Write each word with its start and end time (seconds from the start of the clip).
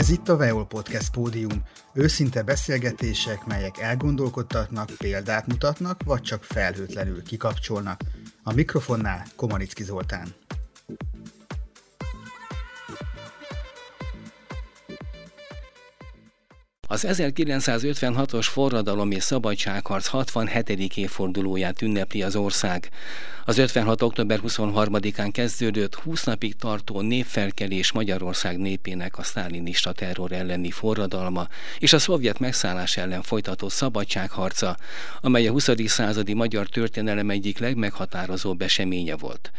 Ez 0.00 0.10
itt 0.10 0.28
a 0.28 0.36
Veol 0.36 0.66
Podcast 0.66 1.10
pódium, 1.10 1.62
őszinte 1.92 2.42
beszélgetések, 2.42 3.46
melyek 3.46 3.78
elgondolkodtatnak, 3.78 4.90
példát 4.98 5.46
mutatnak, 5.46 6.02
vagy 6.04 6.22
csak 6.22 6.44
felhőtlenül 6.44 7.22
kikapcsolnak. 7.22 8.00
A 8.42 8.52
mikrofonnál 8.52 9.26
Komanicki 9.36 9.82
Zoltán. 9.82 10.34
Az 16.92 17.04
1956-os 17.08 18.46
forradalom 18.50 19.10
és 19.10 19.22
szabadságharc 19.22 20.06
67. 20.06 20.96
évfordulóját 20.96 21.82
ünnepli 21.82 22.22
az 22.22 22.36
ország. 22.36 22.88
Az 23.44 23.58
56. 23.58 24.02
október 24.02 24.40
23-án 24.46 25.28
kezdődött 25.32 25.94
20 25.94 26.24
napig 26.24 26.56
tartó 26.56 27.00
népfelkelés 27.00 27.92
Magyarország 27.92 28.58
népének 28.58 29.18
a 29.18 29.22
sztálinista 29.22 29.92
terror 29.92 30.32
elleni 30.32 30.70
forradalma 30.70 31.46
és 31.78 31.92
a 31.92 31.98
szovjet 31.98 32.38
megszállás 32.38 32.96
ellen 32.96 33.22
folytatott 33.22 33.72
szabadságharca, 33.72 34.76
amely 35.20 35.46
a 35.46 35.52
20. 35.52 35.68
századi 35.86 36.34
magyar 36.34 36.66
történelem 36.66 37.30
egyik 37.30 37.58
legmeghatározóbb 37.58 38.62
eseménye 38.62 39.16
volt. 39.16 39.50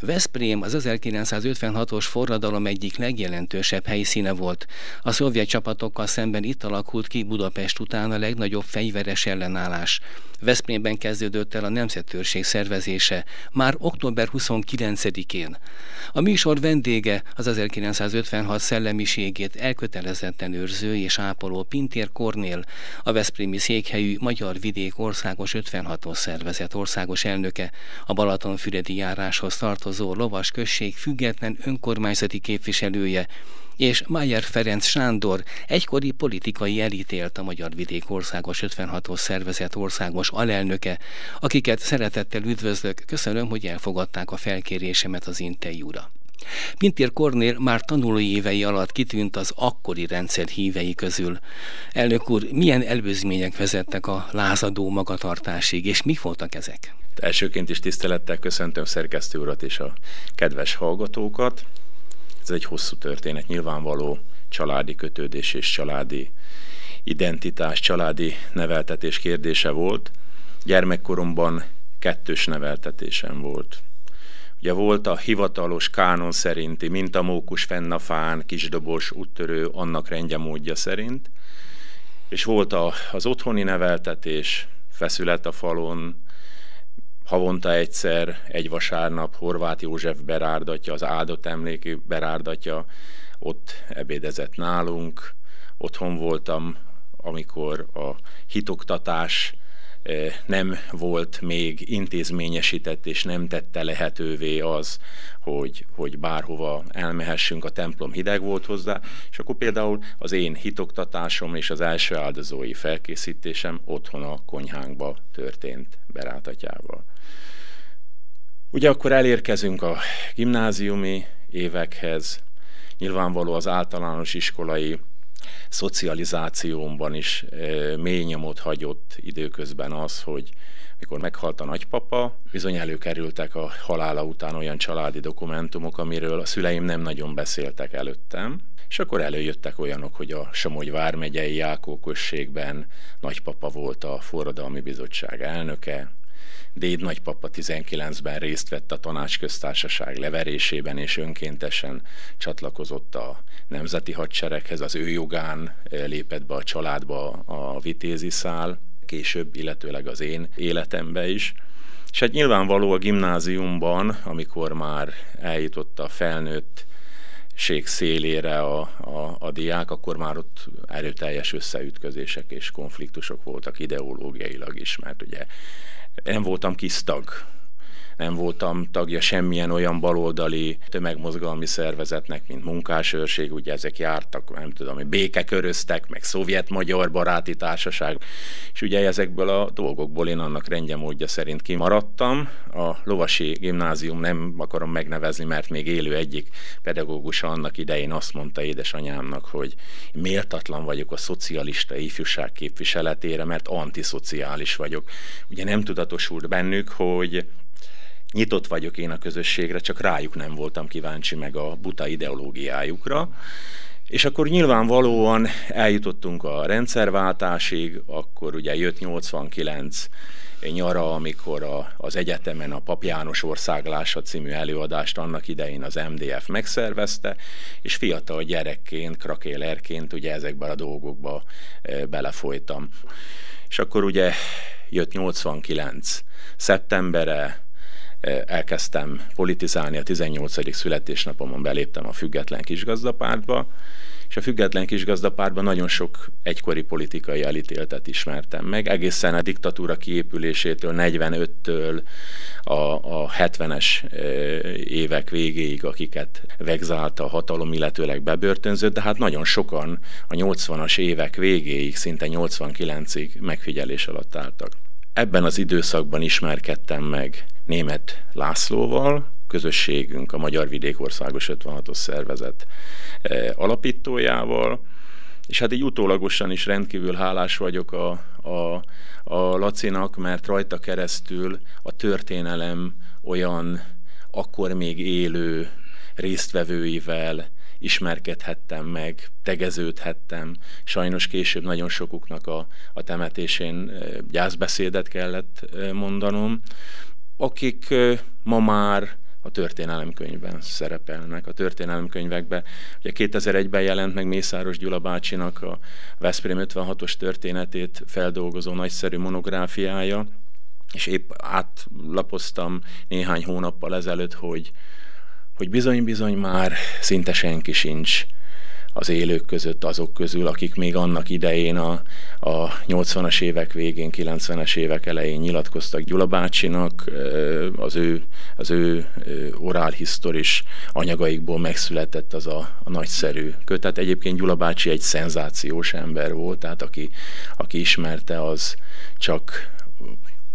Veszprém 0.00 0.62
az 0.62 0.76
1956-os 0.78 2.04
forradalom 2.08 2.66
egyik 2.66 2.96
legjelentősebb 2.96 3.86
helyszíne 3.86 4.32
volt. 4.32 4.66
A 5.02 5.12
szovjet 5.12 5.48
csapatokkal 5.48 6.06
szemben 6.06 6.44
itt 6.44 6.64
alakult 6.64 7.06
ki 7.06 7.22
Budapest 7.22 7.78
után 7.78 8.10
a 8.10 8.18
legnagyobb 8.18 8.64
fegyveres 8.64 9.26
ellenállás. 9.26 10.00
Veszprémben 10.40 10.98
kezdődött 10.98 11.54
el 11.54 11.64
a 11.64 11.68
nemzetőrség 11.68 12.44
szervezése, 12.44 13.24
már 13.52 13.74
október 13.78 14.28
29-én. 14.32 15.56
A 16.12 16.20
műsor 16.20 16.60
vendége 16.60 17.22
az 17.34 17.46
1956 17.46 18.60
szellemiségét 18.60 19.56
elkötelezetten 19.56 20.52
őrző 20.52 20.96
és 20.96 21.18
ápoló 21.18 21.62
Pintér 21.62 22.12
Kornél, 22.12 22.64
a 23.02 23.12
Veszprémi 23.12 23.58
székhelyű 23.58 24.16
Magyar 24.20 24.60
Vidék 24.60 24.98
Országos 24.98 25.54
56-os 25.58 26.14
szervezet 26.14 26.74
országos 26.74 27.24
elnöke, 27.24 27.70
a 28.06 28.12
Balatonfüredi 28.12 28.94
járáshoz 28.94 29.54
tartozó 29.86 30.14
lovas 30.14 30.50
község 30.50 30.96
független 30.96 31.58
önkormányzati 31.64 32.38
képviselője, 32.38 33.26
és 33.76 34.02
Mayer 34.06 34.42
Ferenc 34.42 34.84
Sándor, 34.84 35.42
egykori 35.66 36.10
politikai 36.10 36.80
elítélt 36.80 37.38
a 37.38 37.42
Magyar 37.42 37.74
Vidék 37.74 38.10
Országos 38.10 38.64
56-os 38.66 39.16
szervezet 39.16 39.74
országos 39.74 40.30
alelnöke, 40.30 40.98
akiket 41.40 41.78
szeretettel 41.78 42.42
üdvözlök, 42.42 43.02
köszönöm, 43.06 43.48
hogy 43.48 43.66
elfogadták 43.66 44.30
a 44.30 44.36
felkérésemet 44.36 45.26
az 45.26 45.40
interjúra. 45.40 46.10
Pintér 46.78 47.12
Kornél 47.12 47.58
már 47.58 47.80
tanulói 47.80 48.34
évei 48.34 48.64
alatt 48.64 48.92
kitűnt 48.92 49.36
az 49.36 49.52
akkori 49.54 50.06
rendszer 50.06 50.48
hívei 50.48 50.94
közül. 50.94 51.38
Elnök 51.92 52.30
úr, 52.30 52.46
milyen 52.52 52.82
előzmények 52.82 53.56
vezettek 53.56 54.06
a 54.06 54.26
lázadó 54.30 54.90
magatartásig, 54.90 55.86
és 55.86 56.02
mi 56.02 56.16
voltak 56.22 56.54
ezek? 56.54 56.94
Elsőként 57.16 57.70
is 57.70 57.80
tisztelettel 57.80 58.36
köszöntöm 58.36 58.84
szerkesztő 58.84 59.38
urat 59.38 59.62
és 59.62 59.78
a 59.78 59.92
kedves 60.34 60.74
hallgatókat. 60.74 61.64
Ez 62.42 62.50
egy 62.50 62.64
hosszú 62.64 62.96
történet, 62.96 63.46
nyilvánvaló 63.46 64.18
családi 64.48 64.94
kötődés 64.94 65.54
és 65.54 65.70
családi 65.70 66.30
identitás, 67.04 67.80
családi 67.80 68.34
neveltetés 68.52 69.18
kérdése 69.18 69.70
volt. 69.70 70.10
Gyermekkoromban 70.64 71.64
kettős 71.98 72.46
neveltetésem 72.46 73.40
volt. 73.40 73.82
Ugye 74.60 74.72
volt 74.72 75.06
a 75.06 75.16
hivatalos 75.16 75.90
kánon 75.90 76.32
szerinti 76.32 76.88
mintamókus 76.88 77.64
fennafán, 77.64 78.42
kisdobos, 78.46 79.10
úttörő, 79.10 79.66
annak 79.66 80.08
rendje 80.08 80.36
módja 80.36 80.74
szerint, 80.74 81.30
és 82.28 82.44
volt 82.44 82.72
a, 82.72 82.92
az 83.12 83.26
otthoni 83.26 83.62
neveltetés, 83.62 84.68
feszület 84.90 85.46
a 85.46 85.52
falon, 85.52 86.24
havonta 87.26 87.72
egyszer, 87.72 88.40
egy 88.48 88.68
vasárnap 88.68 89.34
Horváth 89.34 89.82
József 89.82 90.20
berárdatja, 90.20 90.92
az 90.92 91.04
áldott 91.04 91.46
emléki 91.46 91.94
berárdatja, 91.94 92.84
ott 93.38 93.84
ebédezett 93.88 94.56
nálunk, 94.56 95.34
otthon 95.78 96.16
voltam, 96.16 96.76
amikor 97.16 97.86
a 97.94 98.10
hitoktatás 98.46 99.54
nem 100.46 100.76
volt 100.90 101.40
még 101.40 101.90
intézményesített, 101.90 103.06
és 103.06 103.24
nem 103.24 103.48
tette 103.48 103.82
lehetővé 103.82 104.60
az, 104.60 104.98
hogy, 105.40 105.86
hogy 105.90 106.18
bárhova 106.18 106.84
elmehessünk, 106.88 107.64
a 107.64 107.70
templom 107.70 108.12
hideg 108.12 108.40
volt 108.40 108.66
hozzá, 108.66 109.00
és 109.30 109.38
akkor 109.38 109.54
például 109.54 109.98
az 110.18 110.32
én 110.32 110.54
hitoktatásom 110.54 111.54
és 111.54 111.70
az 111.70 111.80
első 111.80 112.16
áldozói 112.16 112.74
felkészítésem 112.74 113.80
otthon 113.84 114.22
a 114.22 114.44
konyhánkba 114.44 115.16
történt 115.32 115.98
berátatyával. 116.06 117.04
Ugye 118.70 118.88
akkor 118.88 119.12
elérkezünk 119.12 119.82
a 119.82 119.96
gimnáziumi 120.34 121.24
évekhez, 121.50 122.42
nyilvánvaló 122.98 123.52
az 123.52 123.66
általános 123.66 124.34
iskolai 124.34 124.98
szocializációmban 125.68 127.14
is 127.14 127.44
mély 127.96 128.22
nyomot 128.24 128.58
hagyott 128.58 129.16
időközben 129.20 129.92
az, 129.92 130.22
hogy 130.22 130.50
mikor 130.98 131.20
meghalt 131.20 131.60
a 131.60 131.64
nagypapa, 131.64 132.38
bizony 132.52 132.76
előkerültek 132.76 133.54
a 133.54 133.70
halála 133.82 134.22
után 134.24 134.54
olyan 134.54 134.78
családi 134.78 135.20
dokumentumok, 135.20 135.98
amiről 135.98 136.40
a 136.40 136.44
szüleim 136.44 136.84
nem 136.84 137.00
nagyon 137.00 137.34
beszéltek 137.34 137.92
előttem, 137.92 138.60
és 138.88 138.98
akkor 138.98 139.20
előjöttek 139.20 139.78
olyanok, 139.78 140.14
hogy 140.14 140.30
a 140.30 140.48
Somogy 140.52 140.90
vármegyei 140.90 141.54
Jákó 141.54 141.98
községben 141.98 142.86
nagypapa 143.20 143.68
volt 143.68 144.04
a 144.04 144.20
forradalmi 144.20 144.80
bizottság 144.80 145.42
elnöke, 145.42 146.12
Déd 146.72 147.00
nagypapa 147.00 147.48
19-ben 147.52 148.38
részt 148.38 148.68
vett 148.68 148.92
a 148.92 148.96
tanácsköztársaság 148.96 150.16
leverésében, 150.16 150.98
és 150.98 151.16
önkéntesen 151.16 152.02
csatlakozott 152.38 153.14
a 153.14 153.42
nemzeti 153.68 154.12
hadsereghez, 154.12 154.80
az 154.80 154.94
ő 154.94 155.08
jogán 155.08 155.74
eh, 155.84 156.06
lépett 156.06 156.46
be 156.46 156.54
a 156.54 156.62
családba 156.62 157.30
a 157.30 157.80
vitézi 157.80 158.30
szál, 158.30 158.78
később, 159.06 159.54
illetőleg 159.54 160.06
az 160.06 160.20
én 160.20 160.48
életembe 160.56 161.28
is. 161.28 161.54
És 162.10 162.18
hát 162.18 162.32
nyilvánvaló 162.32 162.92
a 162.92 162.98
gimnáziumban, 162.98 164.08
amikor 164.24 164.72
már 164.72 165.12
eljutott 165.40 165.98
a 165.98 166.08
felnőtt 166.08 166.86
ség 167.58 167.86
szélére 167.86 168.60
a, 168.60 168.80
a, 169.00 169.36
a 169.38 169.50
diák, 169.50 169.90
akkor 169.90 170.16
már 170.16 170.36
ott 170.36 170.68
erőteljes 170.86 171.52
összeütközések 171.52 172.50
és 172.50 172.70
konfliktusok 172.70 173.42
voltak 173.42 173.78
ideológiailag 173.78 174.80
is, 174.80 174.98
mert 174.98 175.22
ugye 175.22 175.46
nem 176.24 176.42
voltam 176.42 176.74
kis 176.74 177.04
tag 177.04 177.30
nem 178.16 178.34
voltam 178.34 178.88
tagja 178.90 179.20
semmilyen 179.20 179.70
olyan 179.70 180.00
baloldali 180.00 180.78
tömegmozgalmi 180.88 181.66
szervezetnek, 181.66 182.42
mint 182.48 182.64
munkásőrség, 182.64 183.52
ugye 183.52 183.72
ezek 183.72 183.98
jártak, 183.98 184.54
nem 184.54 184.70
tudom, 184.70 185.08
békeköröztek, 185.08 186.08
meg 186.08 186.22
szovjet-magyar 186.22 187.10
baráti 187.10 187.54
társaság, 187.54 188.18
és 188.72 188.82
ugye 188.82 189.06
ezekből 189.06 189.48
a 189.48 189.70
dolgokból 189.70 190.28
én 190.28 190.38
annak 190.38 190.68
rendje 190.68 190.96
módja 190.96 191.26
szerint 191.26 191.62
kimaradtam. 191.62 192.48
A 192.72 192.96
Lovasi 193.04 193.52
Gimnázium 193.60 194.20
nem 194.20 194.54
akarom 194.56 194.90
megnevezni, 194.90 195.44
mert 195.44 195.68
még 195.68 195.86
élő 195.86 196.14
egyik 196.14 196.48
pedagógusa 196.82 197.48
annak 197.48 197.78
idején 197.78 198.12
azt 198.12 198.32
mondta 198.32 198.62
édesanyámnak, 198.62 199.44
hogy 199.44 199.74
méltatlan 200.12 200.84
vagyok 200.84 201.12
a 201.12 201.16
szocialista 201.16 201.96
ifjúság 201.96 202.52
képviseletére, 202.52 203.44
mert 203.44 203.68
antiszociális 203.68 204.76
vagyok. 204.76 205.10
Ugye 205.50 205.64
nem 205.64 205.82
tudatosult 205.82 206.48
bennük, 206.48 206.88
hogy 206.88 207.46
nyitott 208.32 208.66
vagyok 208.66 208.98
én 208.98 209.10
a 209.10 209.18
közösségre, 209.18 209.78
csak 209.78 210.00
rájuk 210.00 210.34
nem 210.34 210.54
voltam 210.54 210.88
kíváncsi 210.88 211.34
meg 211.34 211.56
a 211.56 211.74
buta 211.74 212.06
ideológiájukra. 212.06 213.28
És 214.06 214.24
akkor 214.24 214.48
nyilvánvalóan 214.48 215.46
eljutottunk 215.68 216.44
a 216.44 216.66
rendszerváltásig, 216.66 218.02
akkor 218.06 218.54
ugye 218.54 218.74
jött 218.76 218.98
89 218.98 220.08
nyara, 220.72 221.14
amikor 221.14 221.62
a, 221.62 221.92
az 221.96 222.16
egyetemen 222.16 222.72
a 222.72 222.78
Pap 222.78 223.04
János 223.04 223.42
országlása 223.42 224.22
című 224.22 224.50
előadást 224.50 225.18
annak 225.18 225.48
idején 225.48 225.82
az 225.82 225.94
MDF 225.94 226.46
megszervezte, 226.46 227.36
és 227.82 227.94
fiatal 227.94 228.42
gyerekként, 228.42 229.16
krakélerként 229.16 230.12
ugye 230.12 230.32
ezekben 230.32 230.70
a 230.70 230.74
dolgokba 230.74 231.42
e, 231.82 232.06
belefolytam. 232.06 232.88
És 233.68 233.78
akkor 233.78 234.04
ugye 234.04 234.32
jött 234.88 235.12
89 235.12 236.20
szeptembere, 236.56 237.65
elkezdtem 238.46 239.20
politizálni, 239.34 239.96
a 239.96 240.02
18. 240.02 240.74
születésnapomon 240.74 241.62
beléptem 241.62 242.06
a 242.06 242.12
független 242.12 242.62
kisgazdapártba, 242.62 243.66
és 244.28 244.36
a 244.36 244.40
független 244.40 244.86
kisgazdapártban 244.86 245.64
nagyon 245.64 245.88
sok 245.88 246.30
egykori 246.42 246.82
politikai 246.82 247.42
elítéltet 247.42 248.06
ismertem 248.06 248.64
meg, 248.64 248.88
egészen 248.88 249.34
a 249.34 249.42
diktatúra 249.42 249.96
kiépülésétől, 249.96 250.94
45-től 250.96 252.02
a, 252.62 252.72
a 253.22 253.30
70-es 253.38 254.12
évek 254.84 255.30
végéig, 255.30 255.84
akiket 255.84 256.42
vegzálta 256.58 257.24
a 257.24 257.28
hatalom, 257.28 257.72
illetőleg 257.72 258.22
bebörtönzött, 258.22 258.94
de 258.94 259.00
hát 259.00 259.18
nagyon 259.18 259.44
sokan 259.44 259.98
a 260.28 260.34
80-as 260.34 260.98
évek 260.98 261.36
végéig, 261.36 261.96
szinte 261.96 262.26
89-ig 262.30 263.40
megfigyelés 263.40 264.06
alatt 264.06 264.36
álltak. 264.36 264.85
Ebben 265.16 265.44
az 265.44 265.58
időszakban 265.58 266.22
ismerkedtem 266.22 267.02
meg 267.02 267.46
német 267.64 268.24
Lászlóval, 268.32 269.32
közösségünk, 269.46 270.32
a 270.32 270.38
Magyar 270.38 270.68
Vidék 270.68 271.00
Országos 271.00 271.50
56-os 271.52 271.94
szervezet 271.94 272.66
eh, 273.22 273.50
alapítójával, 273.54 274.84
és 275.46 275.58
hát 275.58 275.72
így 275.72 275.84
utólagosan 275.84 276.50
is 276.50 276.66
rendkívül 276.66 277.14
hálás 277.14 277.56
vagyok 277.56 277.92
a, 277.92 278.10
a, 278.42 278.82
a 279.24 279.56
Lacinak, 279.56 280.16
mert 280.16 280.46
rajta 280.46 280.78
keresztül 280.78 281.58
a 281.82 281.92
történelem 281.92 282.94
olyan 283.22 283.82
akkor 284.30 284.72
még 284.72 284.98
élő 284.98 285.70
résztvevőivel 286.14 287.48
ismerkedhettem 287.78 288.86
meg, 288.86 289.28
tegeződhettem. 289.42 290.56
Sajnos 290.84 291.26
később 291.26 291.62
nagyon 291.62 291.88
sokuknak 291.88 292.46
a, 292.46 292.66
a 292.92 293.02
temetésén 293.02 293.92
gyászbeszédet 294.30 295.08
kellett 295.08 295.66
mondanom, 295.92 296.60
akik 297.36 297.94
ma 298.42 298.58
már 298.58 299.16
a 299.46 299.50
történelemkönyvben 299.50 300.60
szerepelnek. 300.60 301.46
A 301.46 301.52
történelemkönyvekben, 301.52 302.64
ugye 302.98 303.12
2001-ben 303.14 303.82
jelent 303.82 304.14
meg 304.14 304.26
Mészáros 304.26 304.78
Gyula 304.78 304.98
bácsinak 304.98 305.62
a 305.62 305.78
Veszprém 306.18 306.58
56-os 306.60 307.12
történetét 307.12 308.02
feldolgozó 308.06 308.74
nagyszerű 308.74 309.18
monográfiája, 309.18 310.26
és 310.92 311.06
épp 311.06 311.30
átlapoztam 311.42 312.80
néhány 313.08 313.44
hónappal 313.44 313.94
ezelőtt, 313.94 314.34
hogy, 314.34 314.72
hogy 315.56 315.70
bizony-bizony 315.70 316.34
már 316.34 316.72
szinte 317.00 317.32
senki 317.32 317.72
sincs 317.72 318.26
az 318.98 319.08
élők 319.08 319.46
között 319.46 319.84
azok 319.84 320.14
közül, 320.14 320.46
akik 320.46 320.74
még 320.74 320.96
annak 320.96 321.28
idején 321.28 321.76
a, 321.76 322.02
a 322.40 322.78
80-as 322.86 323.40
évek 323.40 323.72
végén, 323.72 324.10
90-es 324.16 324.76
évek 324.76 325.06
elején 325.06 325.40
nyilatkoztak 325.40 326.00
Gyula 326.00 326.26
bácsinak, 326.26 327.10
az 327.76 327.96
ő, 327.96 328.24
az 328.56 328.70
ő 328.70 329.06
orálhisztoris 329.58 330.62
anyagaikból 330.92 331.58
megszületett 331.58 332.34
az 332.34 332.46
a, 332.46 332.68
a 332.84 332.90
nagyszerű 332.90 333.52
kötet. 333.64 333.98
Egyébként 333.98 334.38
Gyula 334.38 334.54
bácsi 334.54 334.90
egy 334.90 335.00
szenzációs 335.00 335.94
ember 335.94 336.32
volt, 336.32 336.58
tehát 336.58 336.82
aki, 336.82 337.10
aki 337.56 337.80
ismerte, 337.80 338.42
az 338.42 338.74
csak 339.18 339.74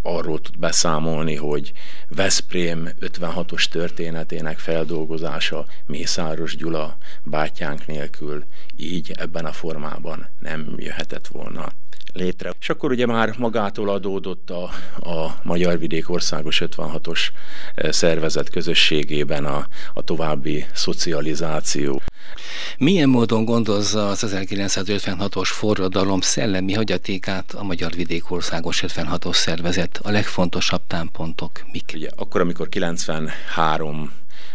arról 0.01 0.41
tud 0.41 0.57
beszámolni, 0.59 1.35
hogy 1.35 1.71
Veszprém 2.07 2.89
56-os 2.99 3.65
történetének 3.65 4.59
feldolgozása 4.59 5.65
Mészáros 5.85 6.55
Gyula 6.55 6.97
bátyánk 7.23 7.85
nélkül 7.85 8.45
így 8.75 9.11
ebben 9.15 9.45
a 9.45 9.51
formában 9.51 10.29
nem 10.39 10.73
jöhetett 10.77 11.27
volna 11.27 11.71
létre. 12.13 12.53
És 12.59 12.69
akkor 12.69 12.91
ugye 12.91 13.05
már 13.05 13.33
magától 13.37 13.89
adódott 13.89 14.49
a, 14.49 14.63
a 15.09 15.39
Magyar 15.43 15.79
Vidék 15.79 16.09
Országos 16.09 16.61
56-os 16.65 17.19
eh, 17.75 17.91
szervezet 17.91 18.49
közösségében 18.49 19.45
a, 19.45 19.67
a 19.93 20.01
további 20.01 20.65
szocializáció. 20.73 22.01
Milyen 22.77 23.09
módon 23.09 23.45
gondozza 23.45 24.07
az 24.07 24.23
1956-os 24.27 25.49
forradalom 25.51 26.21
szellemi 26.21 26.73
hagyatékát 26.73 27.53
a 27.53 27.63
Magyar 27.63 27.91
Vidék 27.91 28.31
Országos 28.31 28.83
56-os 28.87 29.33
szervezet? 29.35 29.99
A 30.03 30.11
legfontosabb 30.11 30.81
támpontok 30.87 31.51
mik? 31.71 31.91
Ugye, 31.93 32.09
akkor, 32.15 32.41
amikor 32.41 32.69
93 32.69 34.11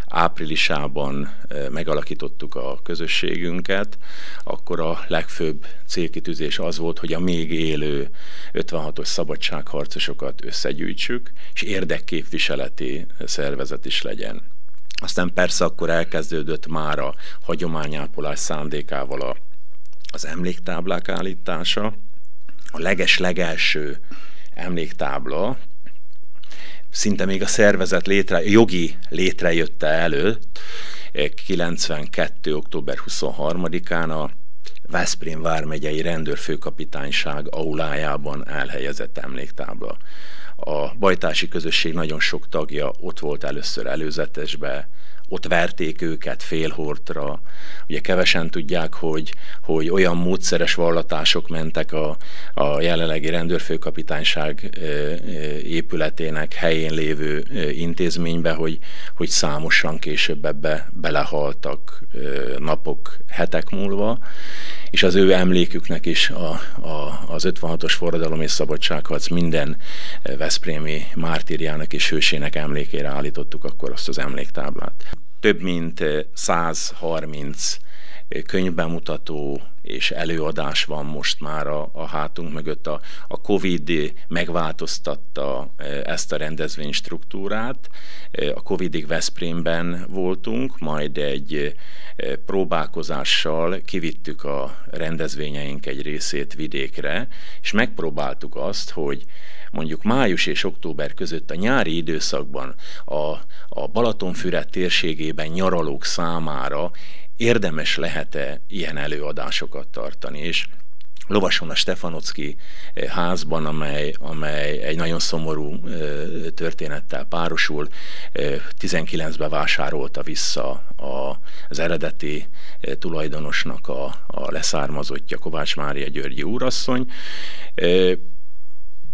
áprilisában 0.09 1.35
megalakítottuk 1.69 2.55
a 2.55 2.79
közösségünket, 2.83 3.97
akkor 4.43 4.79
a 4.79 4.99
legfőbb 5.07 5.65
célkitűzés 5.85 6.59
az 6.59 6.77
volt, 6.77 6.99
hogy 6.99 7.13
a 7.13 7.19
még 7.19 7.51
élő 7.51 8.09
56-os 8.53 9.05
szabadságharcosokat 9.05 10.45
összegyűjtsük, 10.45 11.31
és 11.53 11.61
érdekképviseleti 11.61 13.05
szervezet 13.25 13.85
is 13.85 14.01
legyen. 14.01 14.41
Aztán 15.01 15.33
persze 15.33 15.65
akkor 15.65 15.89
elkezdődött 15.89 16.67
már 16.67 16.99
a 16.99 17.15
hagyományápolás 17.41 18.39
szándékával 18.39 19.21
a, 19.21 19.35
az 20.13 20.25
emléktáblák 20.25 21.09
állítása. 21.09 21.93
A 22.71 22.79
leges-legelső 22.79 23.99
emléktábla 24.53 25.57
szinte 26.89 27.25
még 27.25 27.41
a 27.41 27.47
szervezet 27.47 28.07
létre, 28.07 28.43
jogi 28.43 28.97
létrejötte 29.09 29.87
előtt, 29.87 30.59
92. 31.45 32.55
október 32.55 32.97
23-án 33.07 34.09
a 34.23 34.29
Veszprém 34.91 35.41
vármegyei 35.41 36.01
rendőrfőkapitányság 36.01 37.47
aulájában 37.49 38.47
elhelyezett 38.47 39.17
emléktábla. 39.17 39.97
A 40.55 40.95
bajtási 40.95 41.47
közösség 41.47 41.93
nagyon 41.93 42.19
sok 42.19 42.49
tagja 42.49 42.91
ott 42.99 43.19
volt 43.19 43.43
először 43.43 43.85
előzetesbe, 43.85 44.89
ott 45.29 45.47
verték 45.47 46.01
őket 46.01 46.43
félhortra. 46.43 47.41
Ugye 47.87 47.99
kevesen 47.99 48.49
tudják, 48.49 48.93
hogy, 48.93 49.33
hogy 49.61 49.89
olyan 49.89 50.17
módszeres 50.17 50.73
vallatások 50.73 51.47
mentek 51.47 51.91
a, 51.91 52.17
a 52.53 52.81
jelenlegi 52.81 53.29
rendőrfőkapitányság 53.29 54.77
épületének 55.63 56.53
helyén 56.53 56.93
lévő 56.93 57.45
intézménybe, 57.71 58.51
hogy, 58.51 58.79
hogy 59.15 59.29
számosan 59.29 59.99
később 59.99 60.45
ebbe 60.45 60.89
belehaltak 60.91 62.03
napok, 62.57 63.17
hetek 63.27 63.69
múlva, 63.69 64.19
és 64.89 65.03
az 65.03 65.15
ő 65.15 65.33
emléküknek 65.33 66.05
is 66.05 66.29
a, 66.29 66.49
a, 66.87 67.23
az 67.27 67.47
56-os 67.47 67.93
forradalom 67.97 68.41
és 68.41 68.51
szabadságharc 68.51 69.27
minden 69.27 69.77
Veszprémi 70.37 71.01
mártírjának 71.15 71.93
és 71.93 72.09
hősének 72.09 72.55
emlékére 72.55 73.07
állítottuk 73.07 73.63
akkor 73.63 73.91
azt 73.91 74.07
az 74.07 74.19
emléktáblát 74.19 75.16
több 75.47 75.61
mint 75.61 76.03
130 76.33 77.77
könyvbemutató 78.45 79.61
és 79.81 80.11
előadás 80.11 80.85
van 80.85 81.05
most 81.05 81.39
már 81.39 81.67
a, 81.67 81.89
a 81.93 82.05
hátunk 82.05 82.53
mögött. 82.53 82.87
A, 82.87 83.01
a 83.27 83.41
Covid 83.41 84.13
megváltoztatta 84.27 85.73
ezt 86.03 86.31
a 86.31 86.37
rendezvény 86.37 86.91
struktúrát. 86.91 87.89
A 88.55 88.61
Covidig 88.61 89.07
Veszprémben 89.07 90.05
voltunk, 90.09 90.79
majd 90.79 91.17
egy 91.17 91.75
próbálkozással 92.45 93.81
kivittük 93.85 94.43
a 94.43 94.77
rendezvényeink 94.91 95.85
egy 95.85 96.01
részét 96.01 96.53
vidékre, 96.53 97.27
és 97.61 97.71
megpróbáltuk 97.71 98.55
azt, 98.55 98.89
hogy 98.89 99.25
mondjuk 99.71 100.03
május 100.03 100.45
és 100.45 100.63
október 100.63 101.13
között 101.13 101.51
a 101.51 101.55
nyári 101.55 101.95
időszakban 101.95 102.75
a, 103.05 103.33
a 103.69 103.87
Balatonfüred 103.91 104.69
térségében 104.69 105.47
nyaralók 105.47 106.05
számára 106.05 106.91
érdemes 107.35 107.97
lehet-e 107.97 108.61
ilyen 108.67 108.97
előadásokat 108.97 109.87
tartani, 109.87 110.39
és 110.39 110.67
Lovason 111.27 111.69
a 111.69 111.75
Stefanocki 111.75 112.55
eh, 112.93 113.07
házban, 113.07 113.65
amely, 113.65 114.13
amely 114.17 114.81
egy 114.81 114.95
nagyon 114.95 115.19
szomorú 115.19 115.73
eh, 115.73 116.01
történettel 116.55 117.23
párosul, 117.23 117.87
19-ben 118.79 119.47
eh, 119.47 119.49
vásárolta 119.49 120.21
vissza 120.21 120.69
a, 120.95 121.39
az 121.69 121.79
eredeti 121.79 122.47
tulajdonosnak 122.99 123.87
a, 123.87 124.05
a 124.27 124.51
leszármazottja 124.51 125.37
Kovács 125.37 125.75
Mária 125.75 126.07
Györgyi 126.07 126.43
úrasszony. 126.43 127.11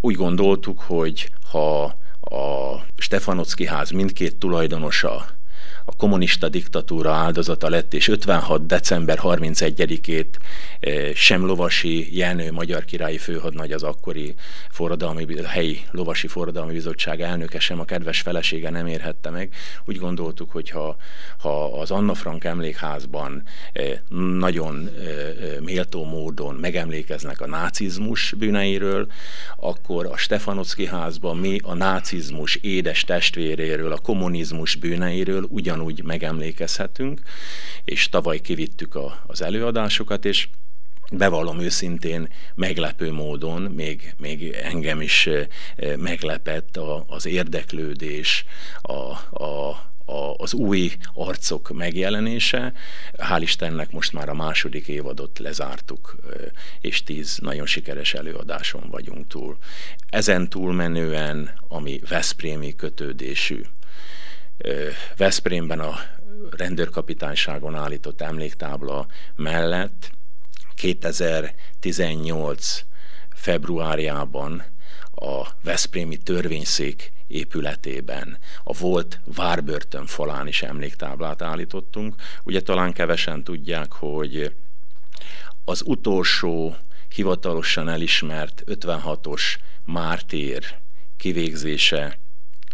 Úgy 0.05 0.15
gondoltuk, 0.15 0.79
hogy 0.79 1.31
ha 1.51 1.83
a 2.19 2.85
Stefanocki 2.97 3.65
ház 3.65 3.89
mindkét 3.89 4.37
tulajdonosa 4.37 5.25
a 5.85 5.95
kommunista 5.95 6.49
diktatúra 6.49 7.11
áldozata 7.11 7.69
lett, 7.69 7.93
és 7.93 8.07
56. 8.07 8.65
december 8.65 9.19
31-ét 9.21 10.25
eh, 10.79 11.13
sem 11.13 11.45
lovasi 11.45 12.17
Jenő 12.17 12.51
magyar 12.51 12.85
királyi 12.85 13.17
főhadnagy 13.17 13.71
az 13.71 13.83
akkori 13.83 14.35
forradalmi, 14.69 15.25
helyi 15.45 15.81
lovasi 15.91 16.27
forradalmi 16.27 16.73
bizottság 16.73 17.21
elnöke 17.21 17.59
sem 17.59 17.79
a 17.79 17.85
kedves 17.85 18.21
felesége 18.21 18.69
nem 18.69 18.87
érhette 18.87 19.29
meg. 19.29 19.53
Úgy 19.85 19.97
gondoltuk, 19.97 20.51
hogy 20.51 20.69
ha, 20.69 20.95
ha 21.37 21.79
az 21.79 21.91
Anna 21.91 22.13
Frank 22.13 22.43
emlékházban 22.43 23.43
eh, 23.73 23.99
nagyon 24.37 24.89
eh, 24.99 25.59
méltó 25.59 26.05
módon 26.05 26.55
megemlékeznek 26.55 27.41
a 27.41 27.47
nácizmus 27.47 28.33
bűneiről, 28.37 29.07
akkor 29.57 30.05
a 30.05 30.17
Stefanocki 30.17 30.85
házban 30.85 31.37
mi 31.37 31.59
a 31.63 31.73
nácizmus 31.73 32.55
édes 32.55 33.03
testvéréről, 33.03 33.91
a 33.91 33.97
kommunizmus 33.97 34.75
bűneiről 34.75 35.47
ugyanúgy 35.73 36.03
megemlékezhetünk, 36.03 37.21
és 37.83 38.09
tavaly 38.09 38.39
kivittük 38.39 38.95
a, 38.95 39.23
az 39.27 39.41
előadásokat, 39.41 40.25
és 40.25 40.47
bevallom 41.11 41.59
őszintén, 41.59 42.29
meglepő 42.55 43.11
módon, 43.11 43.61
még, 43.61 44.13
még 44.17 44.51
engem 44.63 45.01
is 45.01 45.29
meglepett 45.97 46.79
az 47.07 47.25
érdeklődés, 47.25 48.45
a, 48.81 48.93
a, 49.43 49.69
a, 50.05 50.33
az 50.37 50.53
új 50.53 50.91
arcok 51.13 51.69
megjelenése. 51.73 52.73
Hál' 53.17 53.41
Istennek 53.41 53.91
most 53.91 54.13
már 54.13 54.29
a 54.29 54.33
második 54.33 54.87
évadot 54.87 55.39
lezártuk, 55.39 56.15
és 56.81 57.03
tíz 57.03 57.37
nagyon 57.41 57.65
sikeres 57.65 58.13
előadáson 58.13 58.83
vagyunk 58.89 59.27
túl. 59.27 59.57
Ezen 60.09 60.49
túlmenően, 60.49 61.59
ami 61.67 61.99
Veszprémi 62.09 62.75
kötődésű, 62.75 63.61
Veszprémben 65.17 65.79
a 65.79 65.95
rendőrkapitányságon 66.51 67.75
állított 67.75 68.21
emléktábla 68.21 69.07
mellett 69.35 70.11
2018 70.75 72.85
februárjában 73.29 74.63
a 75.15 75.47
Veszprémi 75.61 76.17
törvényszék 76.17 77.11
épületében 77.27 78.37
a 78.63 78.73
volt 78.73 79.19
várbörtön 79.25 80.05
falán 80.05 80.47
is 80.47 80.61
emléktáblát 80.61 81.41
állítottunk. 81.41 82.15
Ugye 82.43 82.61
talán 82.61 82.93
kevesen 82.93 83.43
tudják, 83.43 83.91
hogy 83.91 84.55
az 85.65 85.81
utolsó 85.85 86.75
hivatalosan 87.09 87.89
elismert 87.89 88.63
56-os 88.65 89.41
mártír 89.85 90.75
kivégzése 91.17 92.17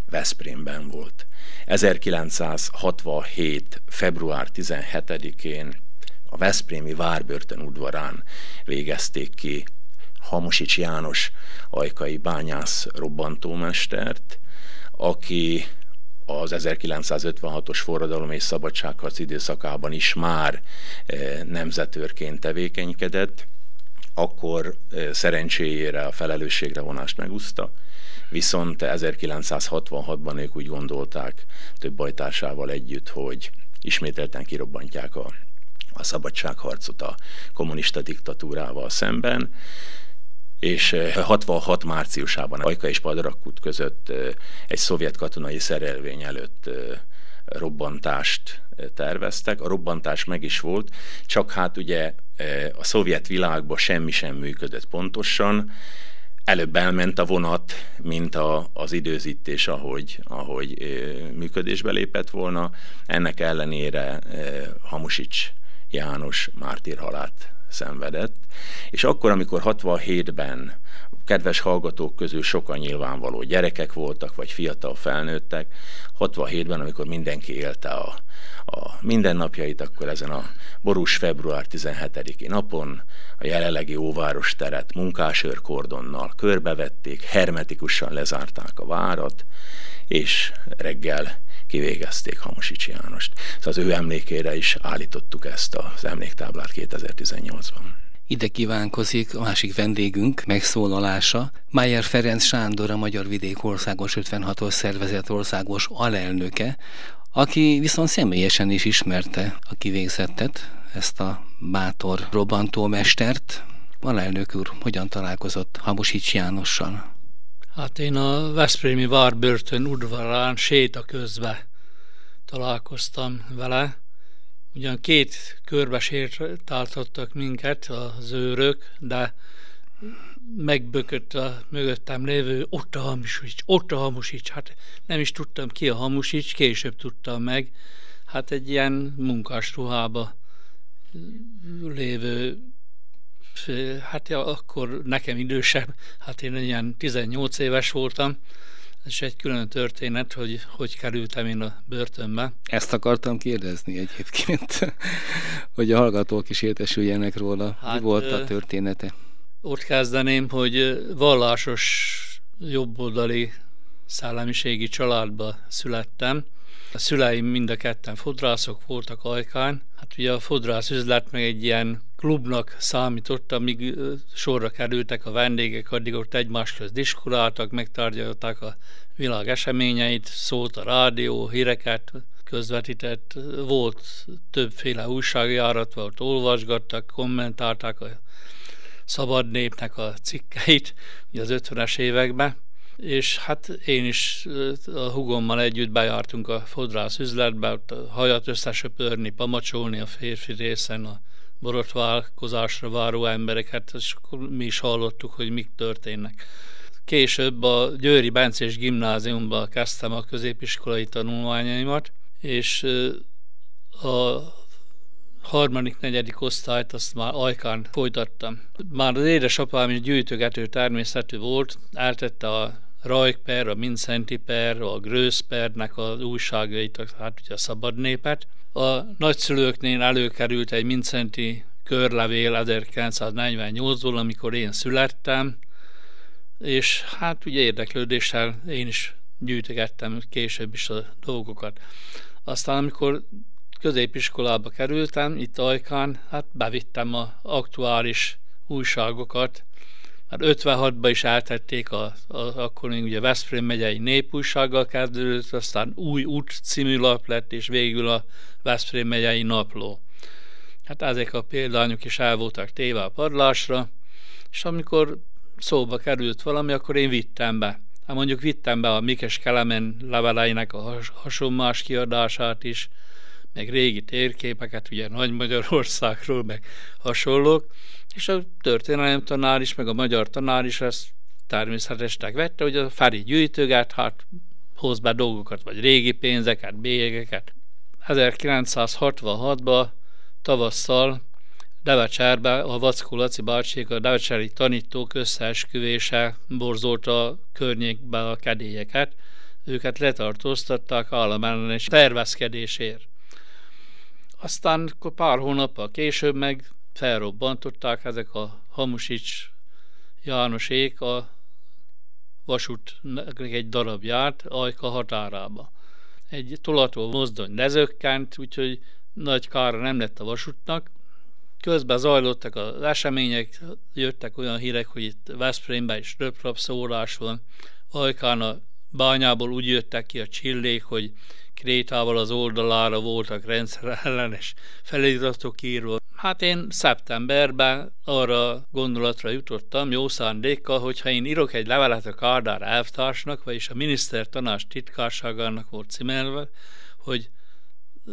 Veszprémben 0.10 0.88
volt. 0.88 1.28
1967. 1.66 3.82
február 3.88 4.48
17-én 4.56 5.76
a 6.26 6.38
Veszprémi 6.38 6.94
Várbörtön 6.94 7.60
udvarán 7.60 8.24
végezték 8.66 9.36
ki 9.36 9.66
Hamosics 10.20 10.78
János 10.78 11.32
ajkai 11.70 12.18
bányász 12.18 12.88
robbantómestert, 12.96 14.40
aki 14.92 15.68
az 16.26 16.54
1956-os 16.58 17.80
forradalom 17.84 18.32
és 18.32 18.44
szabadságharc 18.44 19.20
időszakában 19.20 19.92
is 19.92 20.14
már 20.14 20.62
eh, 21.06 21.44
nemzetőrként 21.44 22.40
tevékenykedett, 22.40 23.48
akkor 24.14 24.76
eh, 24.92 25.14
szerencséjére 25.14 26.02
a 26.02 26.12
felelősségre 26.12 26.82
vonást 26.82 27.18
megúszta, 27.18 27.72
viszont 28.30 28.82
1966-ban 28.86 30.40
ők 30.40 30.56
úgy 30.56 30.68
gondolták 30.68 31.46
több 31.78 31.94
bajtársával 31.94 32.70
együtt, 32.70 33.10
hogy 33.10 33.52
ismételten 33.82 34.44
kirobbantják 34.44 35.16
a, 35.16 35.32
a 35.94 36.04
szabadságharcot 36.04 37.02
a 37.02 37.18
kommunista 37.54 38.02
diktatúrával 38.02 38.90
szemben, 38.90 39.54
és 40.60 40.96
66 41.14 41.84
márciusában 41.84 42.60
Ajka 42.60 42.88
és 42.88 43.00
Padrakut 43.00 43.60
között 43.60 44.12
egy 44.68 44.78
szovjet 44.78 45.18
katonai 45.18 45.60
szerelvény 45.60 46.24
előtt 46.24 46.70
robbantást 47.46 48.62
terveztek. 48.94 49.62
A 49.62 49.68
robbantás 49.68 50.24
meg 50.24 50.44
is 50.44 50.60
volt, 50.60 50.90
csak 51.26 51.52
hát 51.52 51.78
ugye 51.78 52.14
a 52.78 52.84
szovjet 52.84 53.28
világban 53.28 53.78
semmi 53.78 54.12
sem 54.12 54.36
működött 54.36 54.86
pontosan, 54.86 55.72
előbb 56.50 56.76
elment 56.76 57.20
a 57.20 57.26
vonat, 57.26 57.74
mint 58.02 58.36
a, 58.36 58.70
az 58.74 58.92
időzítés, 58.92 59.68
ahogy, 59.68 60.20
ahogy 60.24 60.78
működésbe 61.36 61.92
lépett 61.92 62.30
volna. 62.30 62.72
Ennek 63.06 63.40
ellenére 63.40 64.20
Hamusics 64.82 65.52
János 65.90 66.50
mártírhalát 66.54 67.52
szenvedett, 67.68 68.36
és 68.90 69.04
akkor, 69.04 69.32
amikor 69.32 69.62
67-ben 69.66 70.74
kedves 71.30 71.60
hallgatók 71.60 72.16
közül 72.16 72.44
sokan 72.44 72.78
nyilvánvaló 72.78 73.44
gyerekek 73.44 73.94
voltak, 73.94 74.36
vagy 74.36 74.52
fiatal 74.52 74.96
felnőttek, 74.96 75.74
67-ben, 76.20 76.80
amikor 76.80 77.06
mindenki 77.06 77.56
élte 77.56 77.90
a, 77.90 78.16
a 78.66 78.98
mindennapjait, 79.02 79.82
akkor 79.82 80.08
ezen 80.08 80.30
a 80.30 80.50
borús 80.82 81.16
február 81.16 81.66
17-i 81.72 82.48
napon 82.48 83.02
a 83.38 83.46
jelenlegi 83.46 83.96
óváros 83.96 84.56
teret 84.56 84.94
munkásőrkordonnal 84.94 86.34
körbevették, 86.36 87.24
hermetikusan 87.24 88.14
lezárták 88.14 88.80
a 88.80 88.86
várat, 88.86 89.46
és 90.08 90.52
reggel 90.78 91.42
kivégezték 91.68 92.40
Hamosics 92.40 92.88
Jánost. 92.88 93.34
Szóval 93.60 93.74
az 93.74 93.78
ő 93.78 93.94
emlékére 93.94 94.56
is 94.56 94.78
állítottuk 94.82 95.46
ezt 95.46 95.76
az 95.76 96.06
emléktáblát 96.06 96.72
2018-ban. 96.76 98.09
Ide 98.32 98.48
kívánkozik 98.48 99.36
a 99.36 99.42
másik 99.42 99.76
vendégünk 99.76 100.46
megszólalása. 100.46 101.52
Májer 101.72 102.04
Ferenc 102.04 102.44
Sándor, 102.44 102.92
a 102.92 102.98
Magyar 102.98 103.28
Vidék 103.28 103.64
Országos 103.64 104.18
56-os 104.22 104.72
szervezet 104.72 105.30
országos 105.30 105.88
alelnöke, 105.92 106.78
aki 107.32 107.78
viszont 107.80 108.08
személyesen 108.08 108.72
is 108.72 108.86
ismerte 108.86 109.58
a 109.70 109.76
kivégzettet, 109.78 110.72
ezt 110.94 111.20
a 111.20 111.42
bátor 111.72 112.28
robbantómestert. 112.32 113.64
Alelnök 114.00 114.56
úr, 114.56 114.72
hogyan 114.82 115.08
találkozott 115.08 115.78
Hamosics 115.82 116.34
Jánossal? 116.34 117.16
Hát 117.76 118.00
én 118.00 118.16
a 118.16 118.52
Veszprémi 118.52 119.06
Várbörtön 119.06 119.86
udvarán 119.86 120.56
séta 120.56 121.02
közbe 121.02 121.68
találkoztam 122.46 123.46
vele. 123.56 123.98
Ugyan 124.80 125.00
két 125.02 125.62
körbe 125.66 126.00
sétáltattak 126.00 127.34
minket 127.34 127.86
az 127.86 128.32
őrök, 128.32 128.92
de 129.00 129.34
megbökött 130.58 131.34
a 131.34 131.62
mögöttem 131.70 132.26
lévő, 132.26 132.66
ott 132.70 132.96
a 132.96 133.00
hamusics, 133.00 133.62
ott 133.66 133.92
a 133.92 133.98
hamusics. 133.98 134.50
Hát 134.50 134.76
nem 135.06 135.20
is 135.20 135.32
tudtam 135.32 135.68
ki 135.68 135.90
a 135.90 135.96
hamusics, 135.96 136.56
később 136.56 136.96
tudtam 136.96 137.44
meg. 137.44 137.72
Hát 138.26 138.52
egy 138.52 138.70
ilyen 138.70 139.14
munkás 139.18 139.76
ruhába 139.76 140.36
lévő 141.82 142.58
hát 144.02 144.30
ja, 144.30 144.46
akkor 144.46 145.02
nekem 145.04 145.38
idősebb, 145.38 145.94
hát 146.20 146.42
én 146.42 146.56
ilyen 146.56 146.98
18 146.98 147.60
éves 147.60 147.92
voltam, 147.92 148.38
és 149.06 149.22
egy 149.22 149.36
külön 149.36 149.68
történet, 149.68 150.34
hogy 150.34 150.62
hogy 150.68 150.98
kerültem 150.98 151.46
én 151.46 151.62
a 151.62 151.84
börtönbe. 151.86 152.54
Ezt 152.64 152.94
akartam 152.94 153.38
kérdezni 153.38 153.98
egyébként, 153.98 154.80
hogy 155.76 155.92
a 155.92 155.98
hallgatók 155.98 156.50
is 156.50 156.62
értesüljenek 156.62 157.38
róla. 157.38 157.78
Hát, 157.82 157.94
Mi 157.94 158.00
volt 158.00 158.32
a 158.32 158.44
története? 158.44 159.14
Ott 159.62 159.84
kezdeném, 159.84 160.50
hogy 160.50 161.06
vallásos 161.16 162.16
jobboldali 162.60 163.52
szellemiségi 164.06 164.88
családba 164.88 165.58
születtem. 165.68 166.46
A 166.94 166.98
szüleim 166.98 167.46
mind 167.46 167.70
a 167.70 167.76
ketten 167.76 168.16
fodrászok 168.16 168.86
voltak 168.86 169.24
ajkán. 169.24 169.82
Hát 169.96 170.14
ugye 170.18 170.32
a 170.32 170.40
fodrász 170.40 170.90
üzlet 170.90 171.32
meg 171.32 171.44
egy 171.44 171.64
ilyen 171.64 172.02
klubnak 172.20 172.76
számított, 172.80 173.52
amíg 173.52 173.96
sorra 174.34 174.70
kerültek 174.70 175.26
a 175.26 175.32
vendégek, 175.32 175.92
addig 175.92 176.14
ott 176.14 176.34
egymás 176.34 176.74
közt 176.74 176.94
diskuráltak, 176.94 177.72
megtárgyalták 177.72 178.62
a 178.62 178.78
világ 179.16 179.50
eseményeit, 179.50 180.26
szólt 180.26 180.78
a 180.78 180.84
rádió, 180.84 181.48
híreket 181.48 182.12
közvetített, 182.44 183.36
volt 183.68 184.26
többféle 184.52 185.08
újságjárat, 185.08 185.94
volt 185.94 186.20
olvasgattak, 186.20 187.12
kommentálták 187.14 188.02
a 188.02 188.08
szabad 189.06 189.52
népnek 189.52 189.98
a 189.98 190.14
cikkeit, 190.24 190.94
ugye 191.32 191.42
az 191.42 191.50
50-es 191.52 192.00
években, 192.00 192.56
és 192.96 193.38
hát 193.38 193.68
én 193.86 194.06
is 194.06 194.48
a 194.94 195.10
hugommal 195.10 195.62
együtt 195.62 195.92
bejártunk 195.92 196.48
a 196.48 196.60
fodrász 196.60 197.20
üzletbe, 197.20 197.72
ott 197.72 197.92
a 197.92 198.08
hajat 198.10 198.48
összesöpörni, 198.48 199.30
pamacsolni 199.30 200.00
a 200.00 200.06
férfi 200.06 200.54
részen, 200.54 201.06
a 201.06 201.22
borotválkozásra 201.60 202.90
váró 202.90 203.26
embereket, 203.26 203.92
és 203.94 204.16
akkor 204.18 204.50
mi 204.50 204.66
is 204.66 204.80
hallottuk, 204.80 205.32
hogy 205.32 205.50
mik 205.50 205.70
történnek. 205.76 206.46
Később 207.06 207.64
a 207.64 207.92
Győri 207.98 208.30
Bencés 208.30 208.78
gimnáziumban 208.78 209.70
kezdtem 209.70 210.12
a 210.12 210.22
középiskolai 210.22 211.06
tanulmányaimat, 211.06 212.12
és 212.40 212.84
a 214.02 214.40
harmadik, 215.42 216.00
negyedik 216.00 216.42
osztályt 216.42 216.94
azt 216.94 217.14
már 217.14 217.32
Ajkán 217.34 217.88
folytattam. 217.92 218.62
Már 218.90 219.18
az 219.18 219.26
édesapám 219.26 219.90
is 219.90 220.02
gyűjtögető 220.02 220.66
természetű 220.66 221.38
volt, 221.38 221.78
eltette 221.92 222.56
a 222.56 222.80
Rajkper, 223.02 223.68
a 223.68 223.76
Mincenti 223.76 224.38
Per, 224.38 224.82
a 224.82 225.00
Grőszpernek 225.00 225.98
az 225.98 226.22
újságait, 226.22 227.14
hát 227.20 227.40
ugye 227.44 227.54
a 227.54 227.58
Szabad 227.58 227.98
Népet. 227.98 228.48
A 228.74 229.02
nagyszülőknél 229.18 230.02
előkerült 230.02 230.72
egy 230.72 230.84
Mincenti 230.84 231.64
körlevél 231.84 232.64
1948-ból, 232.66 234.18
amikor 234.18 234.54
én 234.54 234.72
születtem, 234.72 235.58
és 236.60 237.02
hát 237.02 237.46
ugye 237.46 237.60
érdeklődéssel 237.60 238.62
én 238.68 238.88
is 238.88 239.16
gyűjtögettem 239.38 240.20
később 240.30 240.74
is 240.74 240.90
a 240.90 241.06
dolgokat. 241.26 241.80
Aztán 242.44 242.78
amikor 242.78 243.24
középiskolába 243.80 244.70
kerültem, 244.70 245.38
itt 245.38 245.58
Ajkán, 245.58 246.20
hát 246.30 246.46
bevittem 246.52 247.14
a 247.14 247.34
aktuális 247.42 248.40
újságokat, 248.68 249.64
mert 250.30 250.62
56-ban 250.62 251.08
is 251.10 251.24
eltették, 251.24 251.92
a, 251.92 252.14
a, 252.28 252.38
akkor 252.38 252.90
még 252.90 253.04
ugye 253.04 253.20
Veszprém 253.20 253.66
megyei 253.66 253.98
népújsággal 253.98 254.86
kezdődött, 254.86 255.54
aztán 255.54 255.92
új 255.96 256.24
út 256.24 256.60
című 256.64 256.98
lap 256.98 257.28
lett, 257.28 257.54
és 257.54 257.68
végül 257.68 258.08
a 258.08 258.26
Veszprém 258.62 259.08
megyei 259.08 259.44
napló. 259.44 260.02
Hát 260.84 261.02
ezek 261.02 261.34
a 261.34 261.42
példányok 261.42 262.06
is 262.06 262.20
el 262.20 262.36
voltak 262.36 262.70
téve 262.70 263.04
a 263.04 263.10
padlásra, 263.10 263.90
és 264.52 264.66
amikor 264.66 265.18
szóba 265.58 265.98
került 265.98 266.42
valami, 266.42 266.72
akkor 266.72 266.96
én 266.96 267.10
vittem 267.10 267.60
be. 267.60 267.82
Hát 268.08 268.16
mondjuk 268.16 268.42
vittem 268.42 268.82
be 268.82 268.90
a 268.90 269.00
Mikes 269.00 269.40
Kelemen 269.40 269.98
leveleinek 270.02 270.74
a 270.74 271.00
hasonlás 271.14 271.82
kiadását 271.82 272.64
is, 272.64 272.90
meg 273.60 273.70
régi 273.70 274.02
térképeket, 274.02 274.90
ugye 274.92 275.08
Nagy 275.08 275.32
Magyarországról, 275.32 276.44
meg 276.44 276.66
hasonlók, 276.98 277.68
és 278.16 278.28
a 278.28 278.44
történelem 278.62 279.24
tanár 279.24 279.62
is, 279.62 279.76
meg 279.76 279.88
a 279.88 279.94
magyar 279.94 280.30
tanár 280.30 280.66
is 280.66 280.82
ezt 280.82 281.08
természetesnek 281.48 282.34
vette, 282.34 282.64
hogy 282.64 282.76
a 282.78 282.90
Fári 282.90 283.24
gyűjtöget, 283.24 283.92
hát 283.92 284.26
hoz 284.76 285.00
be 285.00 285.14
dolgokat, 285.14 285.64
vagy 285.64 285.80
régi 285.80 286.12
pénzeket, 286.12 286.76
bélyegeket. 286.76 287.54
1966-ban 288.08 289.88
tavasszal 290.42 291.22
Devecserbe 291.84 292.60
a 292.60 292.80
Vackó 292.80 293.16
Laci 293.16 293.42
bácsék, 293.42 293.90
a 293.90 294.00
Devecseri 294.00 294.50
tanítók 294.50 295.14
összeesküvése 295.14 296.36
borzolta 296.48 297.26
a 297.26 297.40
környékbe 297.54 298.30
a 298.30 298.36
kedélyeket. 298.36 299.16
Őket 299.66 300.00
letartóztatták 300.00 301.12
államellenes 301.12 301.84
tervezkedésért. 301.84 303.08
Aztán 304.42 304.94
pár 305.16 305.40
hónappal 305.40 305.92
később 305.92 306.36
meg 306.36 306.72
felrobbantották 306.94 308.06
ezek 308.06 308.34
a 308.34 308.62
Hamusics 308.70 309.52
Jánosék 310.24 311.02
a 311.02 311.30
vasút 312.46 313.02
egy 313.38 313.70
darabját 313.70 314.46
Ajka 314.48 314.90
határába. 314.90 315.72
Egy 316.30 316.58
tolató 316.62 317.12
mozdony 317.12 317.56
lezökkent, 317.56 318.38
úgyhogy 318.38 318.80
nagy 319.14 319.48
kára 319.48 319.78
nem 319.78 320.00
lett 320.00 320.20
a 320.20 320.24
vasútnak. 320.24 320.92
Közben 321.62 321.98
zajlottak 321.98 322.56
az 322.56 322.82
események, 322.82 323.62
jöttek 323.94 324.38
olyan 324.38 324.58
hírek, 324.58 324.88
hogy 324.88 325.04
itt 325.04 325.32
Veszprémben 325.38 325.98
is 325.98 326.16
röprap 326.18 326.58
szórás 326.58 327.18
van. 327.18 327.42
Ajkán 327.92 328.42
a 328.42 328.62
bányából 328.90 329.52
úgy 329.52 329.68
jöttek 329.68 330.06
ki 330.06 330.20
a 330.20 330.28
csillék, 330.28 330.84
hogy 330.84 331.14
Krétával 331.60 332.18
az 332.18 332.32
oldalára 332.32 333.00
voltak 333.00 333.46
rendszerellenes 333.46 334.54
feliratok 334.84 335.62
írva. 335.62 335.98
Hát 336.16 336.42
én 336.42 336.68
szeptemberben 336.70 337.94
arra 338.04 338.68
gondolatra 338.72 339.30
jutottam, 339.30 339.92
jó 339.92 340.08
szándékkal, 340.08 340.80
hogyha 340.80 341.10
én 341.10 341.26
írok 341.26 341.54
egy 341.54 341.68
levelet 341.68 342.06
a 342.06 342.14
Kádár 342.14 342.62
elvtársnak, 342.62 343.44
vagyis 343.44 343.70
a 343.70 343.74
miniszter 343.74 344.30
tanács 344.30 344.68
titkárságának 344.68 345.70
volt 345.70 345.90
címelve, 345.90 346.50
hogy 346.98 347.30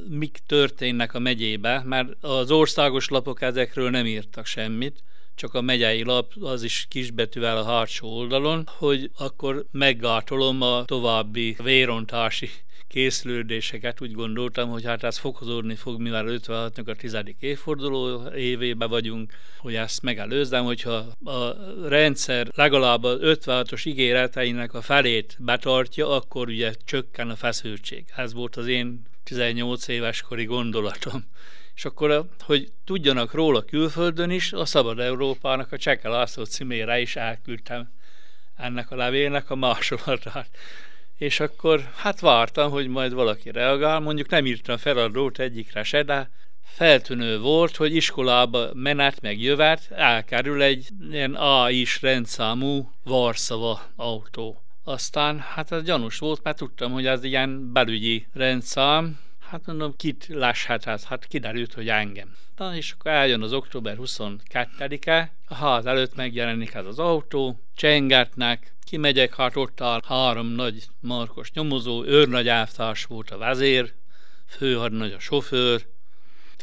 mik 0.08 0.38
történnek 0.46 1.14
a 1.14 1.18
megyébe, 1.18 1.82
mert 1.84 2.24
az 2.24 2.50
országos 2.50 3.08
lapok 3.08 3.42
ezekről 3.42 3.90
nem 3.90 4.06
írtak 4.06 4.46
semmit, 4.46 5.02
csak 5.36 5.54
a 5.54 5.60
megyei 5.60 6.04
lap, 6.04 6.32
az 6.40 6.62
is 6.62 6.86
kisbetűvel 6.90 7.56
a 7.56 7.64
hátsó 7.64 8.08
oldalon, 8.08 8.68
hogy 8.78 9.10
akkor 9.18 9.64
meggátolom 9.70 10.62
a 10.62 10.84
további 10.84 11.56
vérontási 11.62 12.50
készülődéseket. 12.88 14.00
Úgy 14.00 14.12
gondoltam, 14.12 14.68
hogy 14.68 14.84
hát 14.84 15.02
ez 15.02 15.18
fokozódni 15.18 15.74
fog, 15.74 16.00
mivel 16.00 16.24
56-nak 16.28 16.86
a 16.86 16.94
tizedik 16.94 17.36
évforduló 17.40 18.28
évébe 18.28 18.86
vagyunk, 18.86 19.32
hogy 19.58 19.74
ezt 19.74 20.02
megelőzzem, 20.02 20.64
hogyha 20.64 20.94
a 21.24 21.52
rendszer 21.88 22.48
legalább 22.54 23.04
a 23.04 23.18
56-os 23.18 23.88
ígéreteinek 23.88 24.74
a 24.74 24.80
felét 24.80 25.36
betartja, 25.38 26.08
akkor 26.08 26.48
ugye 26.48 26.72
csökken 26.84 27.30
a 27.30 27.36
feszültség. 27.36 28.04
Ez 28.16 28.32
volt 28.32 28.56
az 28.56 28.66
én 28.66 29.02
18 29.24 29.88
éves 29.88 30.22
kori 30.22 30.44
gondolatom. 30.44 31.24
És 31.76 31.84
akkor, 31.84 32.28
hogy 32.40 32.72
tudjanak 32.84 33.32
róla 33.32 33.62
külföldön 33.62 34.30
is, 34.30 34.52
a 34.52 34.64
Szabad 34.64 34.98
Európának 34.98 35.72
a 35.72 35.78
Cseke 35.78 36.08
László 36.08 36.44
címére 36.44 37.00
is 37.00 37.16
elküldtem 37.16 37.90
ennek 38.56 38.90
a 38.90 38.96
levélnek 38.96 39.50
a 39.50 39.54
másolatát. 39.54 40.48
És 41.16 41.40
akkor 41.40 41.90
hát 41.96 42.20
vártam, 42.20 42.70
hogy 42.70 42.88
majd 42.88 43.12
valaki 43.12 43.50
reagál, 43.50 44.00
mondjuk 44.00 44.28
nem 44.28 44.46
írtam 44.46 44.76
feladót 44.76 45.38
egyikre 45.38 45.82
se, 45.82 46.02
de 46.02 46.30
feltűnő 46.62 47.38
volt, 47.38 47.76
hogy 47.76 47.94
iskolába 47.94 48.70
menet 48.72 49.20
meg 49.20 49.40
jövet 49.40 49.90
elkerül 49.90 50.62
egy 50.62 50.88
ilyen 51.10 51.34
A 51.34 51.70
is 51.70 52.02
rendszámú 52.02 52.90
Varszava 53.02 53.82
autó. 53.96 54.62
Aztán 54.84 55.38
hát 55.38 55.72
ez 55.72 55.82
gyanús 55.82 56.18
volt, 56.18 56.42
mert 56.42 56.56
tudtam, 56.56 56.92
hogy 56.92 57.06
ez 57.06 57.24
ilyen 57.24 57.72
belügyi 57.72 58.26
rendszám, 58.32 59.18
Hát 59.48 59.66
mondom, 59.66 59.96
kit 59.96 60.26
láshat 60.28 60.86
ez? 60.86 61.04
Hát 61.04 61.26
kiderült, 61.26 61.74
hogy 61.74 61.88
engem. 61.88 62.36
Na, 62.56 62.76
és 62.76 62.92
akkor 62.92 63.10
eljön 63.10 63.42
az 63.42 63.52
október 63.52 63.96
22-e, 64.00 65.32
a 65.48 65.54
ház 65.54 65.86
előtt 65.86 66.14
megjelenik 66.14 66.74
ez 66.74 66.86
az 66.86 66.98
autó, 66.98 67.60
csengetnek, 67.74 68.74
kimegyek, 68.84 69.34
hát 69.34 69.56
ott 69.56 69.80
áll 69.80 70.00
három 70.06 70.46
nagy 70.46 70.86
markos 71.00 71.52
nyomozó, 71.52 72.04
őrnagy 72.04 72.48
elvtárs 72.48 73.04
volt 73.04 73.30
a 73.30 73.38
vezér, 73.38 73.94
főhadnagy 74.46 75.12
a 75.12 75.18
sofőr, 75.18 75.86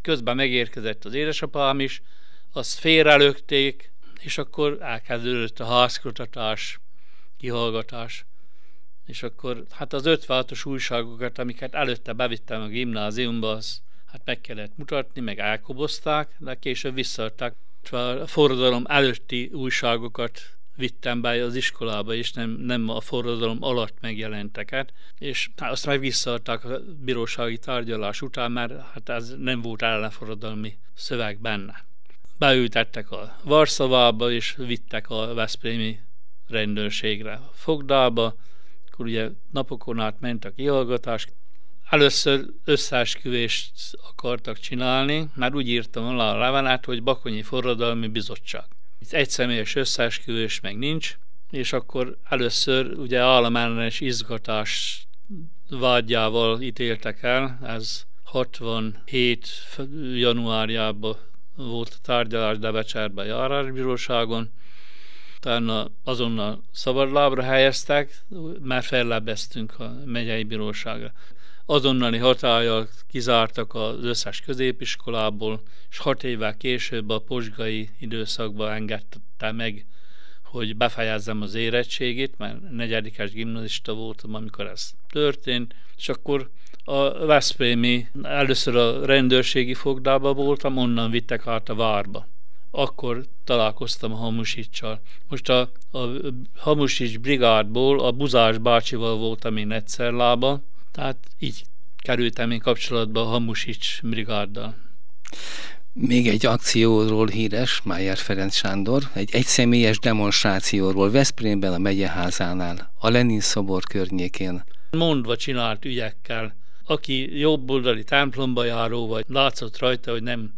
közben 0.01 0.35
megérkezett 0.35 1.05
az 1.05 1.13
édesapám 1.13 1.79
is, 1.79 2.01
azt 2.51 2.79
félrelökték, 2.79 3.91
és 4.19 4.37
akkor 4.37 4.77
elkezdődött 4.81 5.59
a 5.59 5.65
házkutatás, 5.65 6.79
kihallgatás 7.37 8.25
és 9.05 9.23
akkor 9.23 9.63
hát 9.71 9.93
az 9.93 10.03
56-os 10.05 10.67
újságokat, 10.67 11.39
amiket 11.39 11.73
előtte 11.73 12.13
bevittem 12.13 12.61
a 12.61 12.67
gimnáziumba, 12.67 13.51
az 13.51 13.81
hát 14.05 14.21
meg 14.25 14.41
kellett 14.41 14.77
mutatni, 14.77 15.21
meg 15.21 15.39
elkobozták, 15.39 16.35
de 16.37 16.55
később 16.55 16.93
visszaadták. 16.93 17.55
A 17.91 18.27
forradalom 18.27 18.83
előtti 18.87 19.49
újságokat 19.53 20.41
vittem 20.75 21.21
be 21.21 21.43
az 21.43 21.55
iskolába, 21.55 22.13
és 22.13 22.31
nem, 22.33 22.49
nem 22.49 22.89
a 22.89 23.01
forradalom 23.01 23.57
alatt 23.61 23.97
megjelenteket, 24.01 24.93
és 25.17 25.49
hát 25.57 25.71
azt 25.71 25.85
meg 25.85 25.99
visszaadták 25.99 26.65
a 26.65 26.79
bírósági 26.99 27.57
tárgyalás 27.57 28.21
után, 28.21 28.51
mert 28.51 28.73
hát 28.93 29.09
ez 29.09 29.35
nem 29.37 29.61
volt 29.61 29.81
ellenforradalmi 29.81 30.77
szöveg 30.93 31.39
benne. 31.39 31.85
Beültettek 32.37 33.11
a 33.11 33.37
Varszavába, 33.43 34.31
és 34.31 34.55
vittek 34.57 35.09
a 35.09 35.33
Veszprémi 35.33 35.99
rendőrségre 36.47 37.41
fogdába, 37.53 38.35
akkor 38.93 39.05
ugye 39.05 39.29
napokon 39.51 39.99
át 39.99 40.19
ment 40.19 40.45
a 40.45 40.51
kihallgatás. 40.51 41.27
Először 41.89 42.45
összeesküvést 42.63 43.71
akartak 44.09 44.59
csinálni, 44.59 45.29
már 45.35 45.55
úgy 45.55 45.69
írtam 45.69 46.05
alá 46.05 46.33
a 46.33 46.37
levelet, 46.37 46.85
hogy 46.85 47.03
Bakonyi 47.03 47.41
Forradalmi 47.41 48.07
Bizottság. 48.07 48.63
Itt 48.99 49.11
egy 49.11 49.29
személyes 49.29 49.75
összeesküvés 49.75 50.59
meg 50.59 50.77
nincs, 50.77 51.17
és 51.49 51.73
akkor 51.73 52.17
először 52.29 52.97
ugye 52.97 53.19
államellenes 53.19 53.99
izgatás 53.99 55.03
vágyával 55.69 56.61
ítéltek 56.61 57.23
el, 57.23 57.59
ez 57.63 58.05
67. 58.23 59.47
januárjában 60.13 61.17
volt 61.55 61.93
a 61.97 62.01
tárgyalás 62.01 62.57
Devecserben 62.57 63.25
járásbíróságon, 63.25 64.51
utána 65.43 65.89
azonnal 66.03 66.63
szabadlábra 66.71 67.41
helyeztek, 67.41 68.23
már 68.61 68.83
fellebbeztünk 68.83 69.79
a 69.79 69.93
megyei 70.05 70.43
bíróságra. 70.43 71.11
Azonnali 71.65 72.17
hatállyal 72.17 72.87
kizártak 73.07 73.73
az 73.73 74.03
összes 74.03 74.41
középiskolából, 74.41 75.61
és 75.89 75.97
hat 75.97 76.23
évvel 76.23 76.57
később 76.57 77.09
a 77.09 77.19
posgai 77.19 77.89
időszakban 77.99 78.71
engedte 78.71 79.51
meg, 79.51 79.85
hogy 80.43 80.75
befejezzem 80.75 81.41
az 81.41 81.53
érettségit, 81.53 82.37
mert 82.37 82.71
negyedikes 82.71 83.31
gimnazista 83.31 83.93
voltam, 83.93 84.33
amikor 84.33 84.67
ez 84.67 84.91
történt, 85.09 85.75
és 85.97 86.09
akkor 86.09 86.49
a 86.83 87.25
Veszprémi, 87.25 88.07
először 88.21 88.75
a 88.75 89.05
rendőrségi 89.05 89.73
fogdába 89.73 90.33
voltam, 90.33 90.77
onnan 90.77 91.11
vittek 91.11 91.47
át 91.47 91.69
a 91.69 91.75
várba. 91.75 92.27
Akkor 92.75 93.25
találkoztam 93.43 94.13
a 94.13 94.15
Hamusicsal. 94.15 95.01
Most 95.27 95.49
a, 95.49 95.59
a 95.91 95.99
Hamusics 96.55 97.19
brigádból 97.19 97.99
a 97.99 98.11
Buzás 98.11 98.57
bácsival 98.57 99.17
voltam 99.17 99.57
én 99.57 99.71
egyszer 99.71 100.11
lába, 100.11 100.61
tehát 100.91 101.17
így 101.39 101.63
kerültem 101.97 102.51
én 102.51 102.59
kapcsolatba 102.59 103.21
a 103.21 103.25
Hamusics 103.25 104.01
brigáddal. 104.01 104.75
Még 105.93 106.27
egy 106.27 106.45
akcióról 106.45 107.27
híres, 107.27 107.81
Májer 107.83 108.17
Ferenc 108.17 108.55
Sándor, 108.55 109.03
egy 109.13 109.29
egyszemélyes 109.31 109.99
demonstrációról 109.99 111.11
Veszprémben 111.11 111.73
a 111.73 111.77
megyeházánál, 111.77 112.91
a 112.97 113.09
Lenin 113.09 113.39
szobor 113.39 113.83
környékén. 113.83 114.63
Mondva 114.91 115.35
csinált 115.35 115.85
ügyekkel, 115.85 116.55
aki 116.85 117.39
jobboldali 117.39 118.03
templomba 118.03 118.63
járó, 118.63 119.07
vagy 119.07 119.25
látszott 119.27 119.77
rajta, 119.77 120.11
hogy 120.11 120.23
nem 120.23 120.53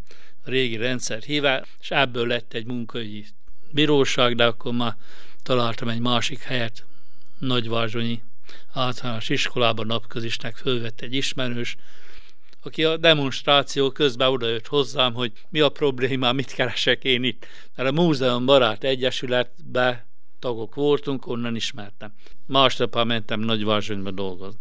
régi 0.46 0.78
rendszer 0.78 1.22
híve, 1.22 1.66
és 1.80 1.92
ebből 1.92 2.28
lett 2.28 2.54
egy 2.54 2.66
munkai 2.66 3.26
bíróság, 3.72 4.36
de 4.36 4.46
akkor 4.46 4.74
már 4.74 4.96
találtam 5.44 5.90
egy 5.90 6.00
másik 6.00 6.40
helyet, 6.40 6.86
Nagyvázsonyi 7.40 8.22
általános 8.74 9.30
iskolában 9.30 9.86
napközisnek 9.86 10.56
fölvett 10.56 11.02
egy 11.02 11.14
ismerős, 11.14 11.76
aki 12.64 12.84
a 12.84 12.98
demonstráció 12.98 13.92
közben 13.92 14.28
odajött 14.28 14.68
hozzám, 14.68 15.14
hogy 15.14 15.32
mi 15.50 15.60
a 15.60 15.70
probléma, 15.70 16.32
mit 16.32 16.54
keresek 16.54 17.04
én 17.04 17.24
itt. 17.24 17.46
Mert 17.76 17.90
a 17.90 17.92
Múzeum 17.92 18.46
Barát 18.46 18.84
Egyesületbe 18.84 20.06
tagok 20.40 20.76
voltunk, 20.76 21.28
onnan 21.28 21.56
ismertem. 21.56 22.14
Másnap 22.46 23.04
mentem 23.04 23.40
Nagyvázsonyba 23.40 24.12
dolgozni. 24.12 24.60